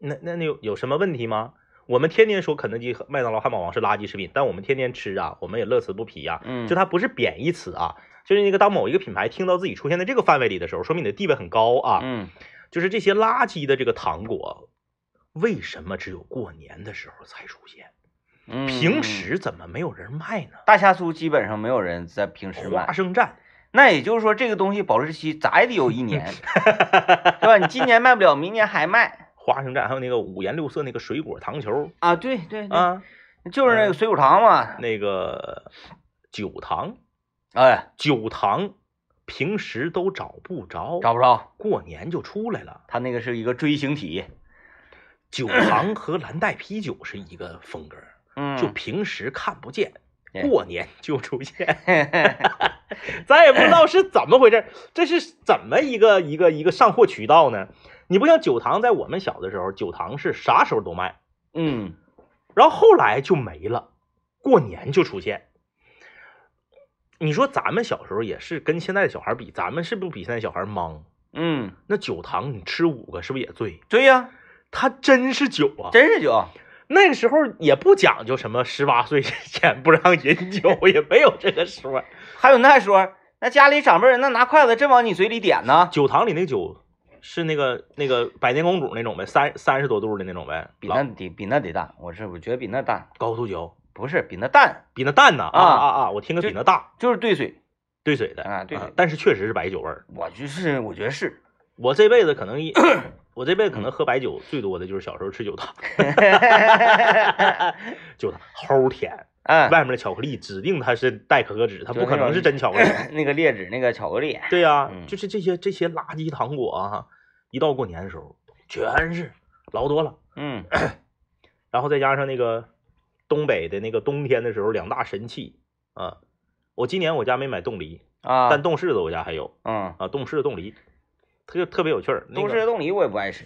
[0.00, 1.52] 那那那有有什么问题吗？
[1.86, 12.00] 我们天天说肯德基、麦当劳、汉堡王是垃圾食品，但我们天天吃啊，我们也乐此不疲呀、嗯，就它不是贬义词啊，就是那个当某一个品牌听到自己出现在这个范围里的时候，说明你的地位很高啊。
[12.02, 12.28] 嗯
[12.70, 14.68] 就是这些垃圾的这个糖果，
[15.32, 17.90] 为什么只有过年的时候才出现？
[18.46, 20.58] 嗯，平嗯时怎么没有人卖呢？
[20.66, 23.30] 大虾酥基本上没有人在平时卖花，生蘸，
[23.70, 26.32] 那也就是说这个东西保质期咋也得有一年，
[27.40, 27.58] 对吧？
[27.58, 29.28] 你今年卖不了，明年还卖。
[29.42, 33.02] 花生蘸，还有那个五颜六色那个水果糖球啊，对对对，啊，
[33.50, 34.76] 就是那个水果糖嘛。
[34.78, 35.70] 那个
[36.30, 36.96] 酒糖，
[37.54, 38.74] 哎，酒糖
[39.30, 42.80] 平时都找不着，找不着，过年就出来了。
[42.88, 44.24] 他那个是一个锥形体。
[45.30, 47.96] 酒行和蓝带啤酒是一个风格，
[48.34, 49.92] 嗯，就平时看不见，
[50.42, 51.78] 过年就出现。
[53.28, 57.68] 咱也不知道是怎么回事，这是怎么一个一个一个上货渠道呢？
[58.08, 61.20] 你不像酒糖，在我们小的时候，酒糖是啥时候都卖，
[61.54, 61.94] 嗯，
[62.56, 63.90] 然后后来就没了，
[64.42, 65.46] 过年就出现。
[67.22, 71.04] 你说咱们小时候也是跟现在的小孩比，咱们是不是比现在小孩忙？
[71.34, 73.78] 嗯，那酒糖你吃五个是不是也醉？
[73.90, 74.30] 对呀，
[74.70, 75.92] 它真是酒啊！
[75.92, 76.46] 真是酒。
[76.88, 82.02] 那个时候也不讲究什么十八岁之前不让饮酒， 也没有这个说。
[82.38, 86.82] 还有那说，那家里长辈人那拿筷子真往你嘴里点呢，酒堂里那个酒
[87.20, 91.94] 是那个那个百年公主那种呗，三三十多度的那种呗，比那得比那得大。
[92.00, 96.10] 我是我觉得比那大，高度酒不是比那淡，比那淡呐啊啊啊啊！
[96.10, 97.56] 我听个比那大，就是兑水。
[98.02, 100.06] 兑水的啊兑水但是确实是白酒味儿。
[100.16, 101.38] 我就是我觉得是，
[101.76, 102.72] 我这辈子可能一，
[103.34, 105.68] 我这辈子可能喝白酒最多的就是小时候吃酒糖，
[108.16, 112.88] 酒糖齁甜，嗯，外面的巧克力指定它是带可可脂，它不可能是真巧克力。
[113.12, 117.04] 那个劣质那个巧克力，对呀、嗯就是这些这些垃圾糖果啊，
[117.50, 118.34] 一到过年的时候
[118.66, 119.30] 全是
[119.72, 120.64] 老多了，嗯
[121.70, 122.64] 然后再加上那个
[123.30, 125.56] 东北的那个冬天的时候两大神器
[125.94, 126.18] 啊，
[126.74, 129.56] 我今年我家没买冻梨，啊，但冻柿子我家还有。
[129.62, 130.74] 嗯，啊，冻柿子冻梨，
[131.46, 132.26] 特特别有趣儿。
[132.28, 133.44] 那个东施冻梨我也不爱吃，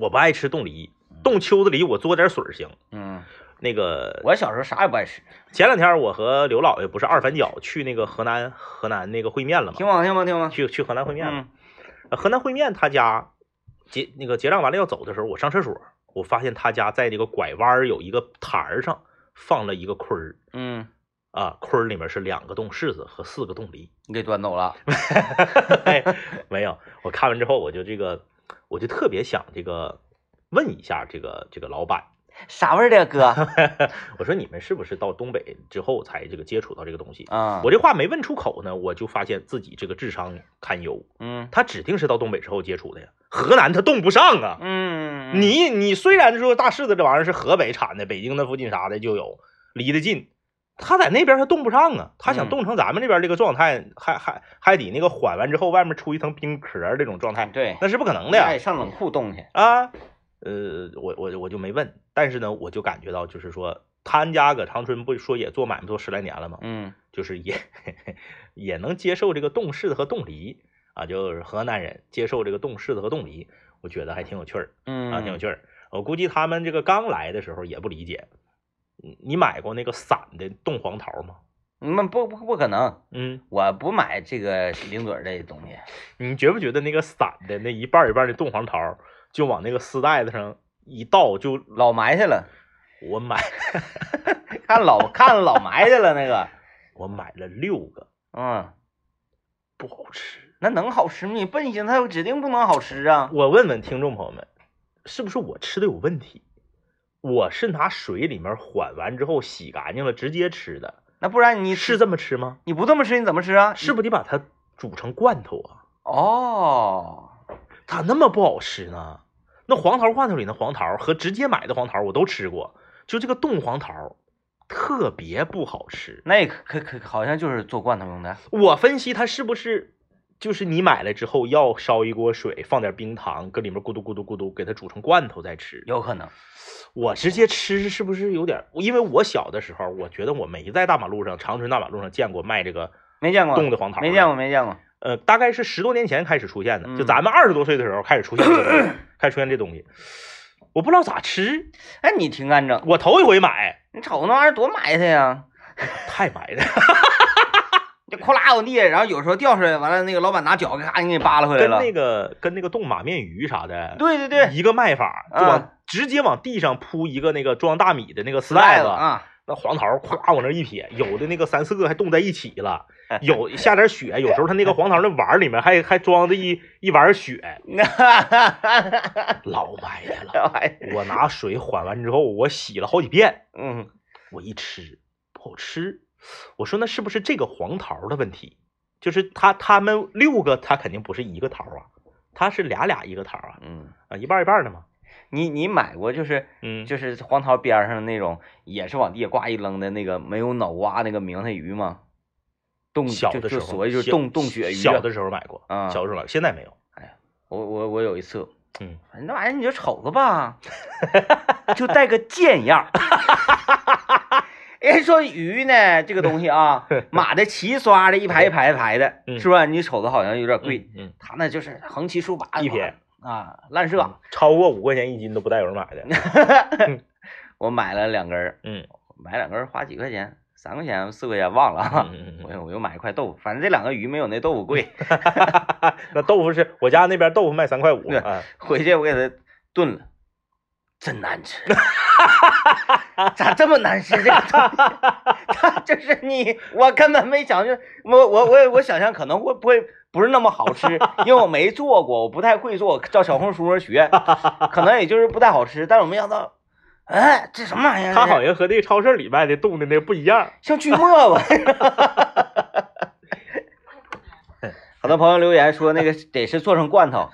[0.00, 0.90] 我不爱吃冻梨，
[1.22, 2.70] 冻秋子梨我嘬点水儿行。
[2.92, 3.22] 嗯，
[3.60, 5.20] 那个我小时候啥也不爱吃，
[5.52, 9.76] 前两天我和刘老爷不是二反脚去那个河南河南那个烩面了吗？
[9.76, 10.02] 听吗？
[10.02, 10.24] 听吗？
[10.24, 11.42] 听吗，去去河南烩面了。
[11.42, 11.48] 嗯。
[12.08, 13.32] 呃河南烩面他家
[13.90, 15.78] 结那个结账完了要走的时候，我上厕所，
[16.14, 19.02] 我发现他家在这个拐弯儿有一个台儿上
[19.34, 20.88] 放了一个坤儿嗯，
[21.32, 23.90] 啊，坤儿里面是两个冻柿子和四个冻梨。
[24.06, 24.74] 你给端走了，
[25.84, 26.02] 哎，
[26.48, 28.24] 没有，我看完之后我就这个
[28.68, 30.00] 我就特别想这个
[30.50, 32.04] 问一下这个这个老板，
[32.48, 33.34] 啥味儿的哥？
[34.18, 37.24] 我说你们是不是到东北之后才这个接触到这个东西？
[37.30, 41.04] 啊，我这话没问出口呢，我就发现自己这个智商堪忧。
[41.20, 44.58] 嗯他指定是到东北之后接触的呀，河南他冻不上啊。
[44.60, 49.38] 嗯，你你虽然说大柿子这玩意儿是河北产的，北京那附近啥的就有，
[49.72, 50.28] 离得近，
[50.76, 59.92] 他在那边他冻不上啊，他想嗯冻成咱们这边这个状态，还还还得那个缓完之后外面出一层冰壳儿这种状态，对，那是不可能的呀哎，上冷库冻去，啊。
[60.44, 66.58] 呃，我我我就没问，但是呢，我就感觉到就是说，他家搁长春不说也做买卖做十来年了嘛？
[66.62, 67.56] 嗯 就是也
[68.54, 70.60] 也能接受这个冻柿子和冻梨
[70.94, 73.48] 啊，就是河南人接受这个冻柿子和冻梨，
[73.80, 75.60] 我觉得还挺有趣儿啊，挺有嗯，趣儿。
[75.90, 78.28] 我估计他们这个刚来的时候也不理解。
[78.96, 81.36] 你你买过那个散的冻黄桃吗？
[81.78, 85.76] 那不不不可能，嗯，我不买这个零嘴儿的东西，
[86.18, 88.98] 你觉不觉得那个散的那一半一半的冻黄桃，
[89.34, 92.48] 就往那个丝带子上一倒，就老埋汰了，
[93.02, 93.36] 我买
[94.68, 96.48] 看老看老埋汰了那个，
[96.94, 98.72] 我买了六个，嗯，
[99.76, 100.38] 不好吃。
[100.60, 101.32] 那能好吃吗？
[101.34, 103.28] 你笨行，它指定不能好吃啊。
[103.32, 104.46] 我问问听众朋友们，
[105.04, 106.42] 是不是我吃的有问题？
[107.20, 112.58] 我是拿水里面缓完之后洗干净了直接吃的，那不然你你是这么吃吗？
[112.64, 113.74] 你不这么吃你怎么吃啊？
[113.74, 114.40] 是不是得把它
[114.76, 115.82] 煮成罐头啊？
[116.04, 117.30] 哦，
[117.86, 119.20] 咋那么不好吃呢？
[119.66, 122.74] 那黄桃罐头里的黄桃和直接买的黄桃我都吃过，
[123.06, 124.16] 就这个冻黄桃
[124.68, 126.22] 特别不好吃。
[126.24, 128.36] 那可可可好像就是做罐头用的。
[128.50, 129.94] 我分析它是不是
[130.40, 135.82] 就是你买来之后要烧一锅水，放点冰糖，搁里面咕嘟咕嘟咕嘟给它煮成罐头再吃。
[135.86, 136.28] 有可能，
[136.92, 138.64] 我直接吃是不是有点？
[138.72, 144.34] 因为我小的时候，我觉得我没在大马路上长春大马路上见过卖这个没见过，冻的黄桃，没见过，。
[144.34, 144.76] 没见过。
[145.04, 149.84] 呃，大概是十多年前开始出现的，就嗯咱们二十多岁的时候开始出现这个东西， 开始出现这东西。
[150.72, 155.44] 我不知道咋吃，哎，你挺干整，我头一回买，你瞅那玩意儿多埋汰呀！
[156.08, 156.66] 太埋汰，
[158.10, 161.78] 就哐啦往地下，然后有时候掉出来，完了那个老板拿脚给咔给你扒拉回来了。
[161.78, 172.86] 跟那个跟那个冻马面鱼啥的，对对对，一个卖法，就往、啊直接往地上铺一个那个装大米的那个丝丝带带子，子啊，那黄桃咵往那一撇，有的那个三四个还冻在一起了，
[173.22, 177.40] 有下点雪，有时候他那个黄桃那碗里面还还装着一一碗雪，
[179.44, 180.94] 老埋汰了。
[180.94, 183.88] 我拿水缓完之后，我洗了好几遍，嗯，
[184.32, 184.98] 我一吃
[185.32, 186.00] 不好吃，
[186.56, 188.58] 我说那是不是这个黄桃的问题？
[189.00, 191.86] 就是他他们六个，他肯定不是一个桃啊，
[192.34, 194.86] 他是俩俩一个桃啊，嗯，啊一半一半的嘛。
[195.30, 202.00] 你你买过就是嗯，就是黄桃边上的那种，也是往地下挂一扔的那个没有脑瓜那个明太鱼吗？
[202.94, 204.72] 冻小的时候，就所谓就是小冻冻鳕鱼。
[204.72, 206.72] 小的时候买过，啊小的时候买过，现在没有。
[206.94, 207.14] 哎
[207.48, 208.48] 我我我有一次，
[208.80, 210.56] 嗯，那玩意儿你就瞅着吧，
[211.76, 212.90] 就带个贱样儿。
[214.80, 219.64] 人 说鱼呢，这个东西啊， 码的齐刷的，一排一排一排的，嗯是吧？
[219.66, 224.00] 你瞅着好像有点贵，嗯，它那就是横七竖八一撇啊，烂射。
[224.02, 227.00] 嗯，超过五块钱一斤都不带有人买的。
[227.58, 228.84] 我买了两根儿，嗯
[229.16, 230.36] 买两根儿花几块钱？
[230.64, 232.08] 三块钱、四块钱忘了
[232.42, 234.88] 我又我又买一块豆腐，反正这两个鱼没有那豆腐贵。
[236.14, 239.34] 那豆腐是我家那边豆腐卖三块五啊，回去我给它
[239.74, 240.06] 炖了，
[240.98, 241.60] 真难吃。
[243.36, 244.16] 咋这么难吃？
[244.22, 244.76] 这个东西，
[245.48, 254.08] 它就是你，我根本没想就我我我我想象可能会不会不是那么好吃，因为我没做过，我不太会做，照小红书上学，
[254.72, 255.86] 可能也就是不太好吃。
[255.86, 256.54] 但是我没想到，
[257.06, 258.14] 哎，这什么玩意儿？
[258.14, 260.50] 它好像和那个超市里卖的冻的那个不一样。
[260.62, 261.42] 像锯末吧。
[265.00, 267.28] 好多朋友留言说那个得是做成罐头，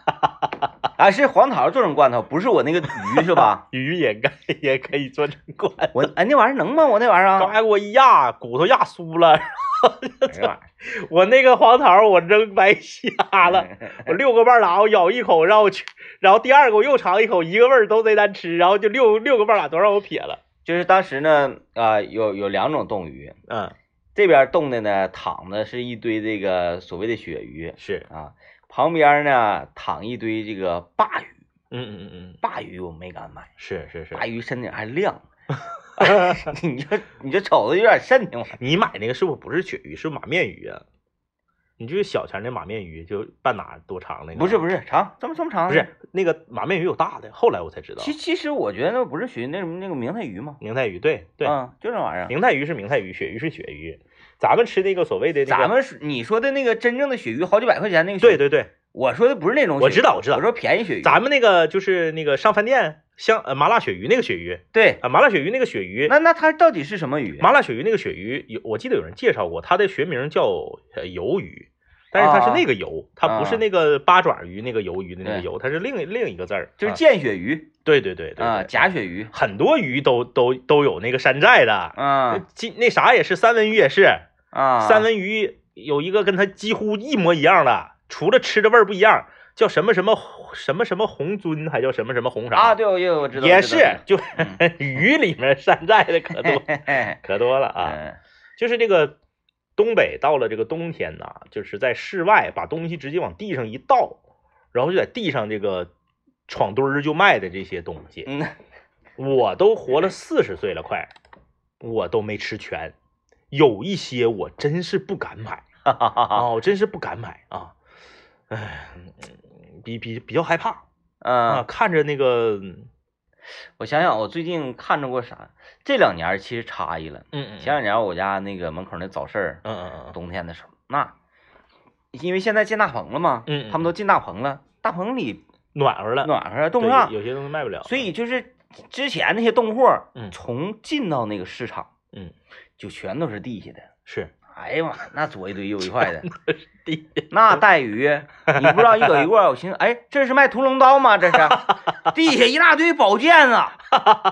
[0.96, 3.68] 啊是黄桃做成罐头，不是我那个鱼是吧？
[3.72, 6.86] 鱼也该也可以做成罐，我哎那玩意儿能吗？
[6.86, 9.40] 我那玩意儿啊，刚才给我一压，骨头压酥了。
[9.80, 10.60] 哎呀
[11.08, 13.66] 我那个黄桃我扔白瞎了，
[14.06, 15.86] 我六个半拉我咬一口，然后去，
[16.20, 20.40] 然后第二个我又尝一口，一个味儿都贼难吃，然后就六六个半拉都让我撇了。
[20.64, 23.72] 就是当时呢，啊、有有两种冻鱼，嗯，
[24.14, 28.32] 这边冻的呢躺的是一堆这个所谓的鳕鱼是，啊，
[28.70, 31.26] 旁边呢躺一堆这个鲅鱼，
[31.70, 34.14] 嗯嗯嗯嗯，鲅鱼我没敢买，是是是。
[34.14, 35.20] 鲅鱼身体还亮，
[36.62, 38.56] 你这你这瞅着有点瘆得慌。
[38.60, 40.82] 你买那个是不是不是鳕鱼，是马面鱼啊？
[41.76, 44.38] 你就是小钱的马面鱼，就半拉多长那个？
[44.38, 48.12] 不是不是长这么这么长，不是那个马面鱼有大的，后来我才知道其。
[48.12, 50.56] 其实我觉得那不是鳕鱼，那种那个明太鱼吗？
[50.60, 52.28] 明太鱼，对对，嗯，就这玩意儿。
[52.28, 53.98] 明太鱼是明太鱼，鳕鱼是鳕鱼。
[54.40, 60.36] 咱们吃那个所谓的那个，咱们你说的那个真正的鳕鱼，好几百块钱那个，对对对，我说的不是那种我知道我知道。
[60.36, 67.38] 我说便宜鳕鱼，咱们那个就是那个上饭店香呃麻辣鳕鱼那个鳕鱼对，啊，麻辣鳕鱼那个鳕鱼，那那它到底是什么鱼？
[67.42, 70.42] 麻辣鳕鱼那个鳕鱼有，我记得有人介绍过，它的学名叫
[70.96, 71.68] 呃鱿鱼，
[72.10, 77.66] 但是它是那个鱿，它不是那个八爪鱼那个鱿鱼的那个对鱿，它是另另一个字儿，就是啊见鳕鱼。
[77.82, 82.38] 对对对对啊，对假鳕鱼很多鱼都都都有那个山寨的，啊。
[82.54, 84.06] 金那啥也是三文鱼也是，
[84.50, 90.18] 啊，三文鱼有一个跟它几乎一模一样的，除了吃的味儿不一样，叫什么什么
[90.54, 94.74] 什么什么红尊，还叫什么什么红啥啊，对，我我知道，也是，就嗯。
[94.78, 96.62] 鱼里面山寨的可多
[97.22, 97.92] 可多了啊。
[97.94, 98.14] 嗯。
[98.58, 99.18] 就是这个
[99.74, 104.18] 东北到了这个冬天呐，就是在室外把东西直接往地上一倒，
[104.72, 105.92] 然后就在地上这个
[106.46, 108.46] 闯堆儿就卖的这些东西，嗯，
[109.16, 111.08] 我都活了四十岁了，快，
[111.78, 112.92] 我都没吃全，
[113.50, 115.64] 有一些我真是不敢买。
[115.82, 117.72] 哈哈哈哈，啊，我真是不敢买啊，
[118.48, 119.12] 哎，嗯
[119.82, 120.82] 比比比较害怕
[121.20, 122.60] 啊，嗯，看着那个，
[123.78, 125.50] 我想想，我最近看着过啥？
[125.82, 127.24] 这两年其实差异了。
[127.32, 130.12] 嗯嗯前两年我家那个门口那早市儿，嗯嗯嗯。
[130.12, 131.14] 冬天的时候，那
[132.10, 133.70] 因为现在建大棚了嘛，嗯嗯。
[133.72, 138.54] 他们都进大棚了，大棚里暖和了，暖和了，冻上，有有些东西卖不了，所以就是
[138.90, 140.30] 之前那些冻货，嗯。
[140.30, 142.34] 从进到那个市场，嗯，
[142.80, 143.80] 就全都是地下的。
[144.04, 146.22] 是哎呀妈，那左一堆右一块的，
[146.84, 148.08] 地那带鱼，
[148.46, 151.16] 你不知道一走一过，我寻思，哎，这是卖屠龙刀吗？
[151.16, 151.38] 这是，
[152.14, 153.72] 地下一大堆宝剑啊，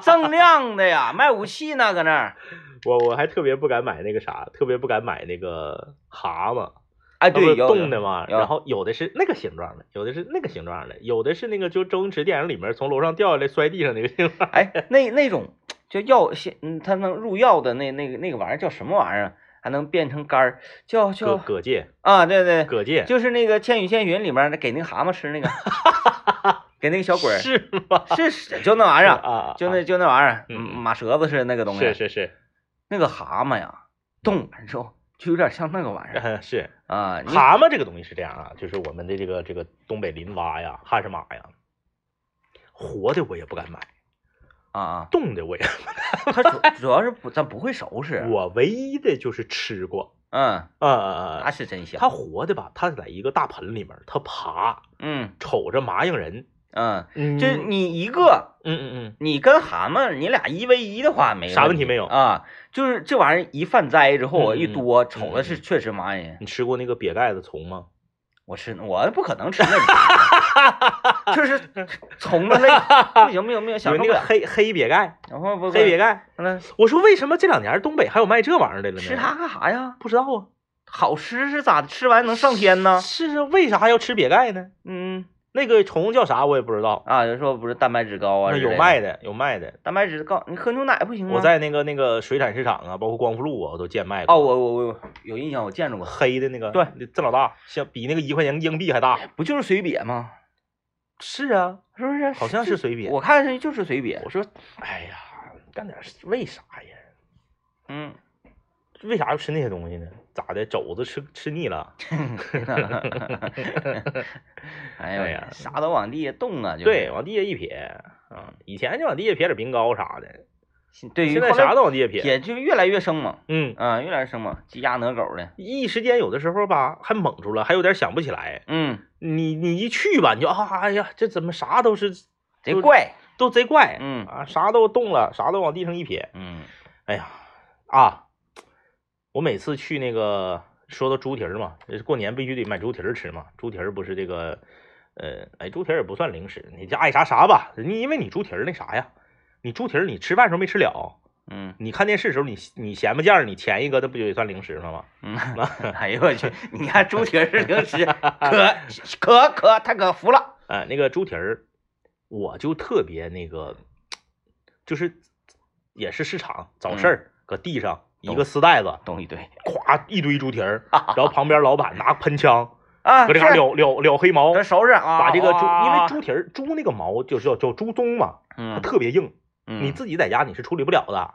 [0.03, 2.37] 锃亮的呀，卖武器呢，搁那儿。
[2.85, 6.73] 我我还特别不敢买那个啥，特别不敢买那个蛤蟆，
[7.19, 8.27] 哎，对，冻的嘛。
[8.29, 14.51] 然后有的是那个形状的，有的是那个形状的，有的是那个就周星驰电影里面从楼上掉下来摔地上那个形状。
[14.51, 15.55] 哎，那那种
[15.89, 19.37] 就药现，嗯，它能入药的那那个那个玩意儿叫什么玩意儿？
[19.61, 25.49] 还能变成干儿，叫蛤叫葛芥，啊，对对，葛芥就是那个《千与千寻》里面给那个蛤蟆吃那个，
[26.79, 28.05] 给那个小鬼儿，是吗？
[28.17, 32.37] 是是就那玩意儿，啊，就那就那玩意儿，马舌子似的那个东西，是是是
[32.89, 33.87] 那个蛤蟆呀，
[34.23, 41.43] 冻完之后就有点像那个玩意儿 嗯是啊，蛤蟆这个东西是这样啊，就是我们的这个这个东北林蛙呀、哈什马呀，
[42.73, 43.81] 活的我也不敢买，
[44.73, 45.63] 啊啊，冻的我也，
[46.33, 50.43] 它主主要是不咱不会收拾，我唯一的就是吃过，嗯，
[50.79, 55.31] 啊啊啊那，是真香，它活的吧，它在一个大盆里面，它爬，嗯。
[55.41, 57.39] 瞅着麻痒人，嗯，嗯。
[57.39, 58.55] 就你一个。
[58.65, 62.05] 嗯嗯嗯，你跟蛤蟆，你俩一 v 一的话没啥问题没有。
[62.05, 62.45] 啊？
[62.71, 66.37] 就是这玩意儿一犯灾之后，一多嗯瞅着是确实麻人。
[66.41, 67.87] 你吃过那个瘪盖子虫吗？
[68.49, 71.61] 我吃，我不可能吃那种，就是
[72.19, 72.69] 虫子类，
[73.27, 74.07] 不行不行不行，享受不了。
[74.07, 76.25] 有那个黑黑瘪盖，然后不黑瘪盖。
[76.39, 79.03] 那我说为什么这两年东北还有卖这玩意儿的了呢？
[79.03, 79.97] 吃它干啥呀？
[80.01, 80.49] 不知道啊。
[80.91, 81.89] 好吃是咋的？
[81.89, 82.99] 吃完能上天呢？
[83.03, 84.69] 是啊，为啥要吃瘪盖呢？
[84.87, 87.03] 嗯那个虫叫啥我也不知道。
[87.07, 88.57] 啊，有说不是蛋白质高啊？
[88.57, 89.73] 有卖的，有卖的。
[89.83, 91.35] 蛋白质高，你喝牛奶不行吗？
[91.35, 94.35] 我在那个那个水产市场啊，包括光复路啊，我都见卖过。
[94.35, 99.19] 哦，我我我有印象，我见着过，黑的那个，对，这老大，像比那个一块钱硬币还大。
[99.37, 100.31] 不就是水瘪吗？
[101.21, 102.31] 是啊，是不是？
[102.33, 103.11] 好像是水瘪。
[103.11, 104.21] 我看是就是水瘪。
[104.25, 104.45] 我说，
[104.81, 105.17] 哎呀，
[105.75, 106.97] 干点为啥呀？
[107.89, 108.15] 嗯，
[109.03, 110.07] 为啥要吃那些东西呢？
[110.39, 110.65] 咋的？
[110.65, 111.95] 肘子吃吃腻了？
[114.99, 116.75] 哎呀啥都往地下动啊！
[116.75, 120.45] 就是对，往地下一撇啊，以前就往地下撇点冰糕啥的，
[121.15, 122.23] 对，现在啥都往地下撇。
[122.23, 128.63] 也就越来越生猛，嗯，啊，越来越生猛，鸡鸭鹅狗的，一时间有的时候吧，还懵住了，还有点想不起来。
[128.69, 132.13] 嗯，你你一去吧，你就啊，哎呀，这怎么啥都是
[132.63, 136.29] 贼怪，都贼怪，嗯啊，啥都动了，啥都往地上一撇。
[136.35, 136.63] 嗯
[137.07, 137.27] 哎呀，
[137.87, 138.28] 啊，
[139.39, 143.47] 我每次去那个说到猪蹄儿嘛，过年必须得买猪蹄儿吃嘛。
[143.57, 144.59] 猪蹄儿不是这个，
[145.15, 147.73] 呃，哎，猪蹄儿也不算零食，你家爱啥啥吧。
[147.77, 149.13] 你因为你猪蹄儿那啥呀，
[149.63, 155.05] 你猪蹄儿你吃饭时候没吃了，嗯你看电视时候你你闲巴件儿你前一个，那不就得算零食了吗？
[155.23, 155.37] 嗯，
[155.95, 158.05] 哎呦我去，你看猪蹄儿是零食，
[159.21, 161.63] 可可可他可服了， 哎，那个猪蹄儿，
[162.27, 163.77] 我就特别那个，
[164.85, 165.17] 就是
[165.93, 170.85] 也是市场找事儿，搁地上一个丝袋子，东一堆咵一堆猪蹄儿，
[171.17, 172.71] 然后旁边老板拿喷枪。
[173.03, 179.33] 啊，搁这嘎是燎燎燎黑毛，咱收拾啊，把这个猪，因为啊猪蹄儿猪那个毛就是叫叫猪鬃嘛，它嗯，特别硬，
[179.67, 181.35] 嗯你自己在家你是处理不了的。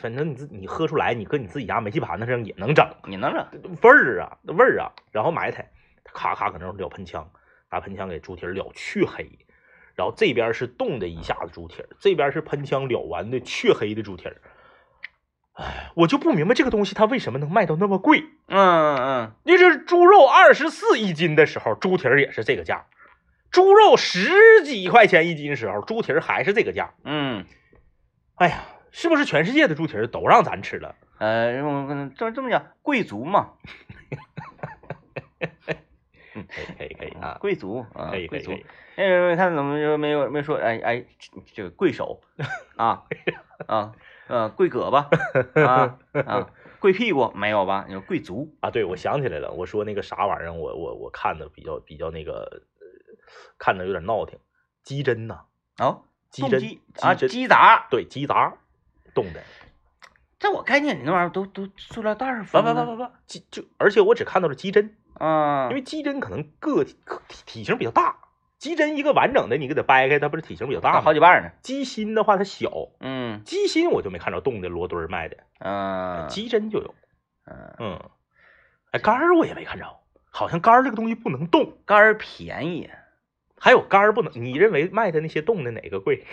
[0.00, 3.46] 反正你自你喝出来，你搁你自己家煤气盘子上也能整你能整，
[3.82, 4.90] 味儿啊，味儿啊。
[5.12, 5.70] 然后埋汰，
[6.12, 7.30] 咔咔搁那儿燎喷枪，
[7.70, 9.38] 拿喷枪给猪蹄儿燎去黑，
[9.94, 14.40] 然后这边是冻的一下子猪蹄儿，这边是喷枪燎完的去黑的猪蹄儿。
[15.60, 18.24] 哎，我就不明白这个东西它为什么能卖到那么贵。
[18.48, 22.86] 嗯嗯嗯你这猪肉二十四一斤的时候，猪蹄儿也是这个价；
[23.50, 26.90] 猪肉十几块钱一斤的时候，猪蹄儿还是这个价。
[27.04, 27.44] 嗯
[28.36, 30.94] 哎呀，是不是全世界的猪蹄儿都让咱吃了？
[31.18, 33.50] 呃，我可能这这么讲，贵族嘛，
[36.32, 38.52] 可以可以可以啊，贵族啊可以，可贵族。
[38.96, 41.04] 哎，看怎么就没有没说，哎哎，
[41.54, 42.20] 这个贵手
[42.76, 43.02] 啊
[43.66, 43.92] 啊
[44.30, 47.84] 呃贵胳膊啊啊贵屁股没有吧？
[47.88, 52.86] 你说贵足啊，对，我想起来了，我说那个啥玩意儿，我我我看的比较比较那个，呃
[53.58, 54.38] 看着有点闹挺，
[54.82, 55.40] 鸡胗呐、
[55.76, 55.98] 啊，
[56.30, 58.56] 鸡胗啊鸡杂，对，鸡杂
[59.14, 59.42] 冻的，
[60.38, 68.16] 在我概念里那玩意儿都都塑料袋儿不不不不不，鸡就而且我只看到了鸡胗，啊，因为鸡胗可能个体个体体型比较大，
[68.60, 71.00] 鸡胗一个完整的你给它掰开，它不是体型比较大吗？
[71.00, 73.42] 好几瓣呢，鸡心的话它小，嗯。
[73.44, 76.94] 鸡心我就没看着冻的罗墩儿卖的，嗯鸡胗就有，
[77.46, 78.10] 嗯，嗯，
[78.90, 79.96] 哎肝儿我也没看着，
[80.30, 82.90] 好像肝儿这个东西不能冻，肝儿便宜，
[83.58, 86.26] 还有肝儿不能，你认为卖的那些冻的哪个贵？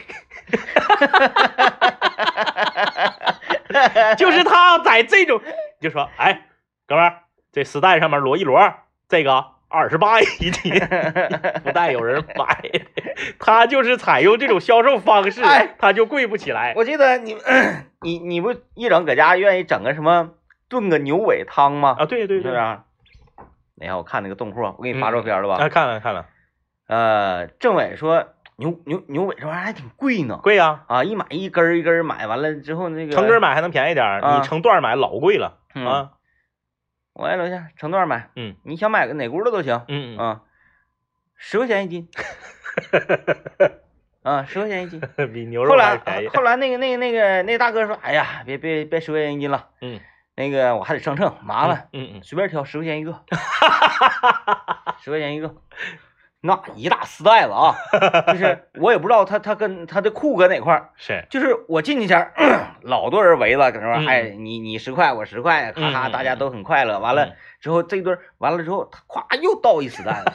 [4.18, 5.42] 就是他在这种，
[5.80, 6.46] 就说，哎，
[6.88, 7.24] 哥们儿，
[7.54, 8.74] 这丝带上面罗一罗，
[9.08, 10.74] 这个二十八一斤，
[11.64, 12.72] 不带有人买，
[13.40, 16.74] 他就是采用这种销售方式哎，他就贵不起来。
[16.76, 17.36] 我记得你
[18.02, 20.32] 你你不一整搁家愿意整个什么
[20.70, 21.96] 炖个牛尾汤吗？
[22.00, 22.78] 啊，对对对，是不是？
[23.76, 25.64] 那天我看那个冻货，我给你发照片了吧？
[25.64, 26.26] 啊，看了看了，
[26.88, 36.10] 呃，政委说牛牛牛尾这玩意儿还挺贵呢，贵呀、啊，一买一根儿一根儿买完了之后那个成根儿买还能便宜点你成段儿买老贵了嗯啊。
[37.18, 40.42] 我在楼下成段买，嗯，你想买个哪轱辘都行，嗯嗯，啊，
[41.36, 42.08] 十块钱一斤，
[44.22, 45.02] 啊，十块钱一斤。
[45.34, 45.98] 比牛肉后来。
[46.32, 50.00] 后来那个那个那个那大哥说，哎呀，别别别十块钱一斤了，嗯，
[50.36, 53.24] 那个我还得上秤，麻烦，嗯嗯，随便挑十块钱一个，
[55.02, 55.56] 十块钱一个，
[56.40, 57.76] 那一大丝袋子啊，
[58.28, 62.32] 就是 我也不知道他他跟他的裤搁哪块儿，是，就是我进去前，
[62.84, 67.00] 老多人围着，搁那块，哎，你你十块，我十块，咔咔，大家都很快乐。
[67.00, 70.32] 完了之后，这一顿完了之后，他咵又倒一丝袋子，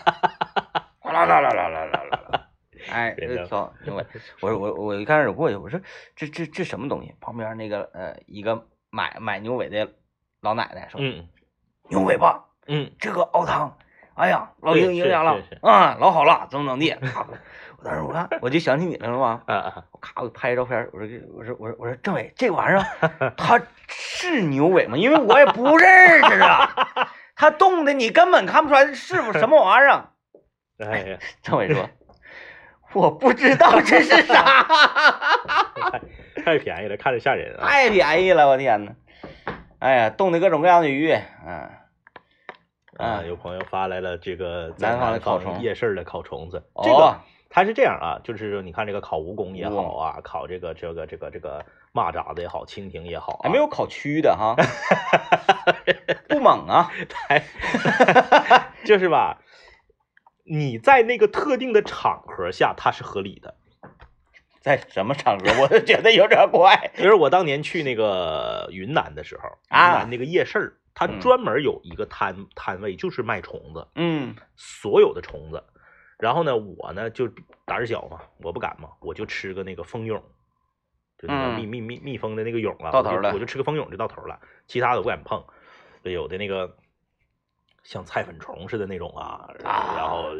[0.98, 2.46] 哗啦啦啦啦啦啦啦，
[2.90, 3.14] 哎，
[3.48, 4.04] 操，牛尾
[4.40, 5.80] 我我我一开始过去，我说
[6.16, 7.14] 这这这什么东西？
[7.20, 9.88] 旁边那个呃一个买买牛尾的
[10.40, 11.00] 老奶奶说，
[11.88, 13.78] 牛尾巴，嗯，这个熬汤。
[14.14, 16.96] 哎呀，老对营营养了啊，老好了，怎么怎么地。
[17.78, 24.96] 我当时我看我就想起你来了嘛，啊啊，我咔我拍照片，我说给我说我说我说政委这玩意儿 它是牛尾吗？
[24.96, 26.70] 因为我也不认识啊，
[27.34, 30.10] 它冻的你根本看不出来是不什么玩意儿啊。
[30.78, 31.88] 哎呀，政委说
[32.92, 34.66] ：“我不知道这是啥，
[35.90, 37.66] 太太便宜了，看着吓人啊！
[37.66, 38.92] 太便宜了，我天呐！
[39.78, 41.70] 哎呀，冻的各种各样的鱼，嗯啊，
[43.26, 47.16] 有朋友发来了这个在南方的烤虫夜市的烤虫子，这个哦，
[47.48, 54.54] 它是这样啊，就是说你看这个烤蜈蚣也好啊，烤这个这个这个这个蚂蚱子也好，蜻蜓也好、啊，还没有烤蛆的哈，
[56.28, 56.90] 不猛啊，
[58.84, 59.38] 就是吧？
[60.44, 63.54] 你在那个特定的场合下，它是合理的。
[64.60, 66.92] 在什么场合我都觉得有点怪。
[66.96, 71.20] 就是我当年去那个云南的时候，啊云南那个夜市儿，它嗯。
[71.20, 74.34] 专门有一个摊摊位，就是卖虫子，嗯。
[74.56, 75.62] 所有的虫子。
[76.18, 77.26] 然后呢，我呢就
[77.64, 80.22] 胆儿小嘛，我不敢嘛，我就吃个那个蜂蛹，
[81.18, 81.56] 就那个嗯。
[81.56, 83.32] 蜜蜜蜜蜜蜂的那个蛹啊，到头了。
[83.32, 85.44] 我就吃个蜂蛹就到头了，其他的我不敢碰。
[86.02, 86.76] 有的那个
[87.82, 89.94] 像菜粉虫似的那种啊，啊。
[89.96, 90.30] 然后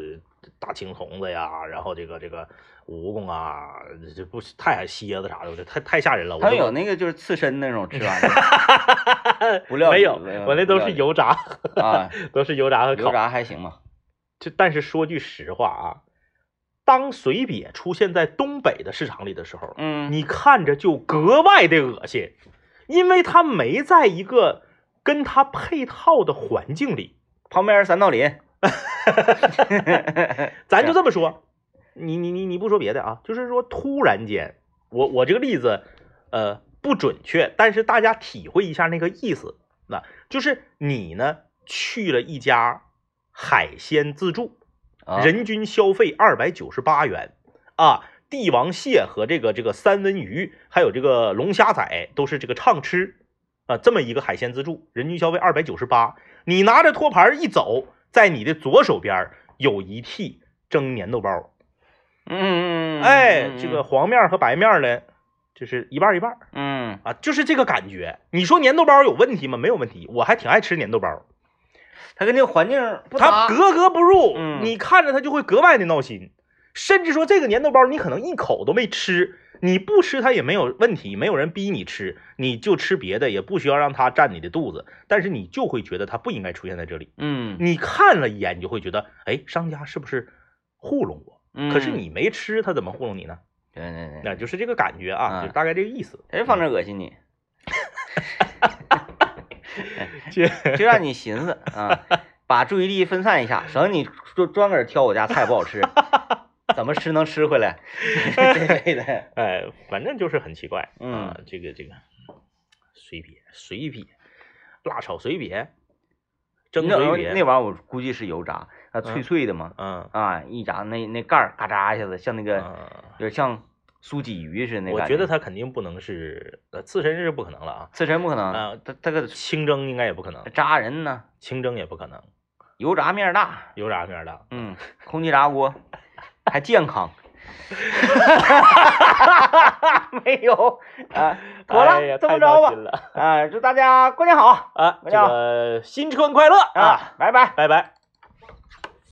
[0.65, 2.47] 大青虫子呀，然后这个这个
[2.87, 3.75] 蜈蚣啊，
[4.15, 6.37] 这不是太蝎子啥的，这太太吓人了。
[6.37, 11.37] 我有那个就是刺身那种吃完的 不料理没有，没有我那都是油炸，
[11.75, 13.11] 啊，都是油炸和烤油烤。
[13.11, 13.79] 炸还行吧？
[14.39, 15.87] 就但是说句实话啊，
[16.85, 22.31] 当水瘪出现在东北的市场里的时候，嗯，你看着就格外的恶心，
[22.87, 24.63] 因为它没在一个
[25.03, 27.17] 跟它配套的环境里。
[27.49, 28.37] 旁边是三道林，
[30.67, 31.43] 咱就这么说，
[31.93, 34.55] 你你你你不说别的啊，就是说突然间，
[34.89, 35.83] 我我这个例子
[36.31, 39.57] 呃不准确，但是大家体会一下那个意思，
[39.87, 42.83] 那就是你呢去了一家
[43.31, 44.57] 海鲜自助，
[45.05, 47.33] 啊人均消费二百九十八元
[47.75, 53.15] 啊，帝王蟹和这个这个三文鱼，还有这个龙虾仔都是这个畅吃
[53.67, 56.15] 啊，这么一个海鲜自助，人均消费二百九十八。
[56.45, 60.37] 你拿着托盘一走，在你的左手边有一屉
[60.69, 61.51] 蒸粘豆包，
[62.29, 65.03] 嗯哎，嗯这个黄面和白面的，
[65.55, 68.19] 就是一半一半嗯，啊，就是这个感觉。
[68.29, 69.57] 你说粘豆包有问题吗？
[69.57, 71.25] 没有问题，我还挺爱吃粘豆包。
[72.15, 76.31] 它跟这个环境不，它格格不入，嗯你看着它就会格外的闹心。
[76.75, 84.85] 甚至说这个粘豆包你可能一口都没吃，你不吃它也没有问题，没有人逼你吃，你就吃别的，也不需要让它占你的肚子。
[85.07, 87.13] 但是你就会觉得它不应该出现在这里。
[87.17, 90.27] 嗯，你看了一眼，你就会觉得，哎，商家是不是
[90.75, 91.39] 糊弄我？
[91.53, 93.39] 嗯可是你没吃，他怎么糊弄你呢？
[93.73, 96.19] 对对对，那就是这个感觉啊，嗯就大概这个意思。
[96.29, 97.13] 谁放这恶心你，
[100.29, 102.01] 这就让你寻思啊，
[102.47, 105.81] 把注意力分散一下，省得你专专个儿挑我家菜不好吃，
[106.75, 107.77] 怎么吃能吃回来
[108.35, 108.53] 这
[108.83, 109.03] 类的。
[109.35, 111.93] 哎，反正就是很奇怪，嗯啊，这个这个
[112.93, 114.07] 随瘪随瘪，
[114.83, 115.67] 辣炒随瘪，
[116.71, 122.75] 蒸那水瘪，玩意儿那玩意儿我估计是油炸，它脆脆的嘛，嗯啊，一炸那那盖儿嘎扎一下子，像那个嗯，
[123.19, 123.61] 有点像
[124.01, 132.21] 酥鲫鱼似的那我感觉得它肯定不能是呃刺身是不可能了啊，刺身不可能，啊它它个清蒸应该也不可能，扎人呢，清蒸也不可能，
[132.77, 135.73] 油炸面儿大，油炸面大，嗯，空气炸锅
[136.51, 137.09] 还健康。
[140.23, 140.79] 没有
[141.15, 141.35] 啊，
[141.67, 142.71] 妥了，哎这么着吧
[143.15, 147.47] 啊，祝大家过年好啊，这个新春快乐啊，啊，拜拜。
[147.55, 147.93] 拜拜。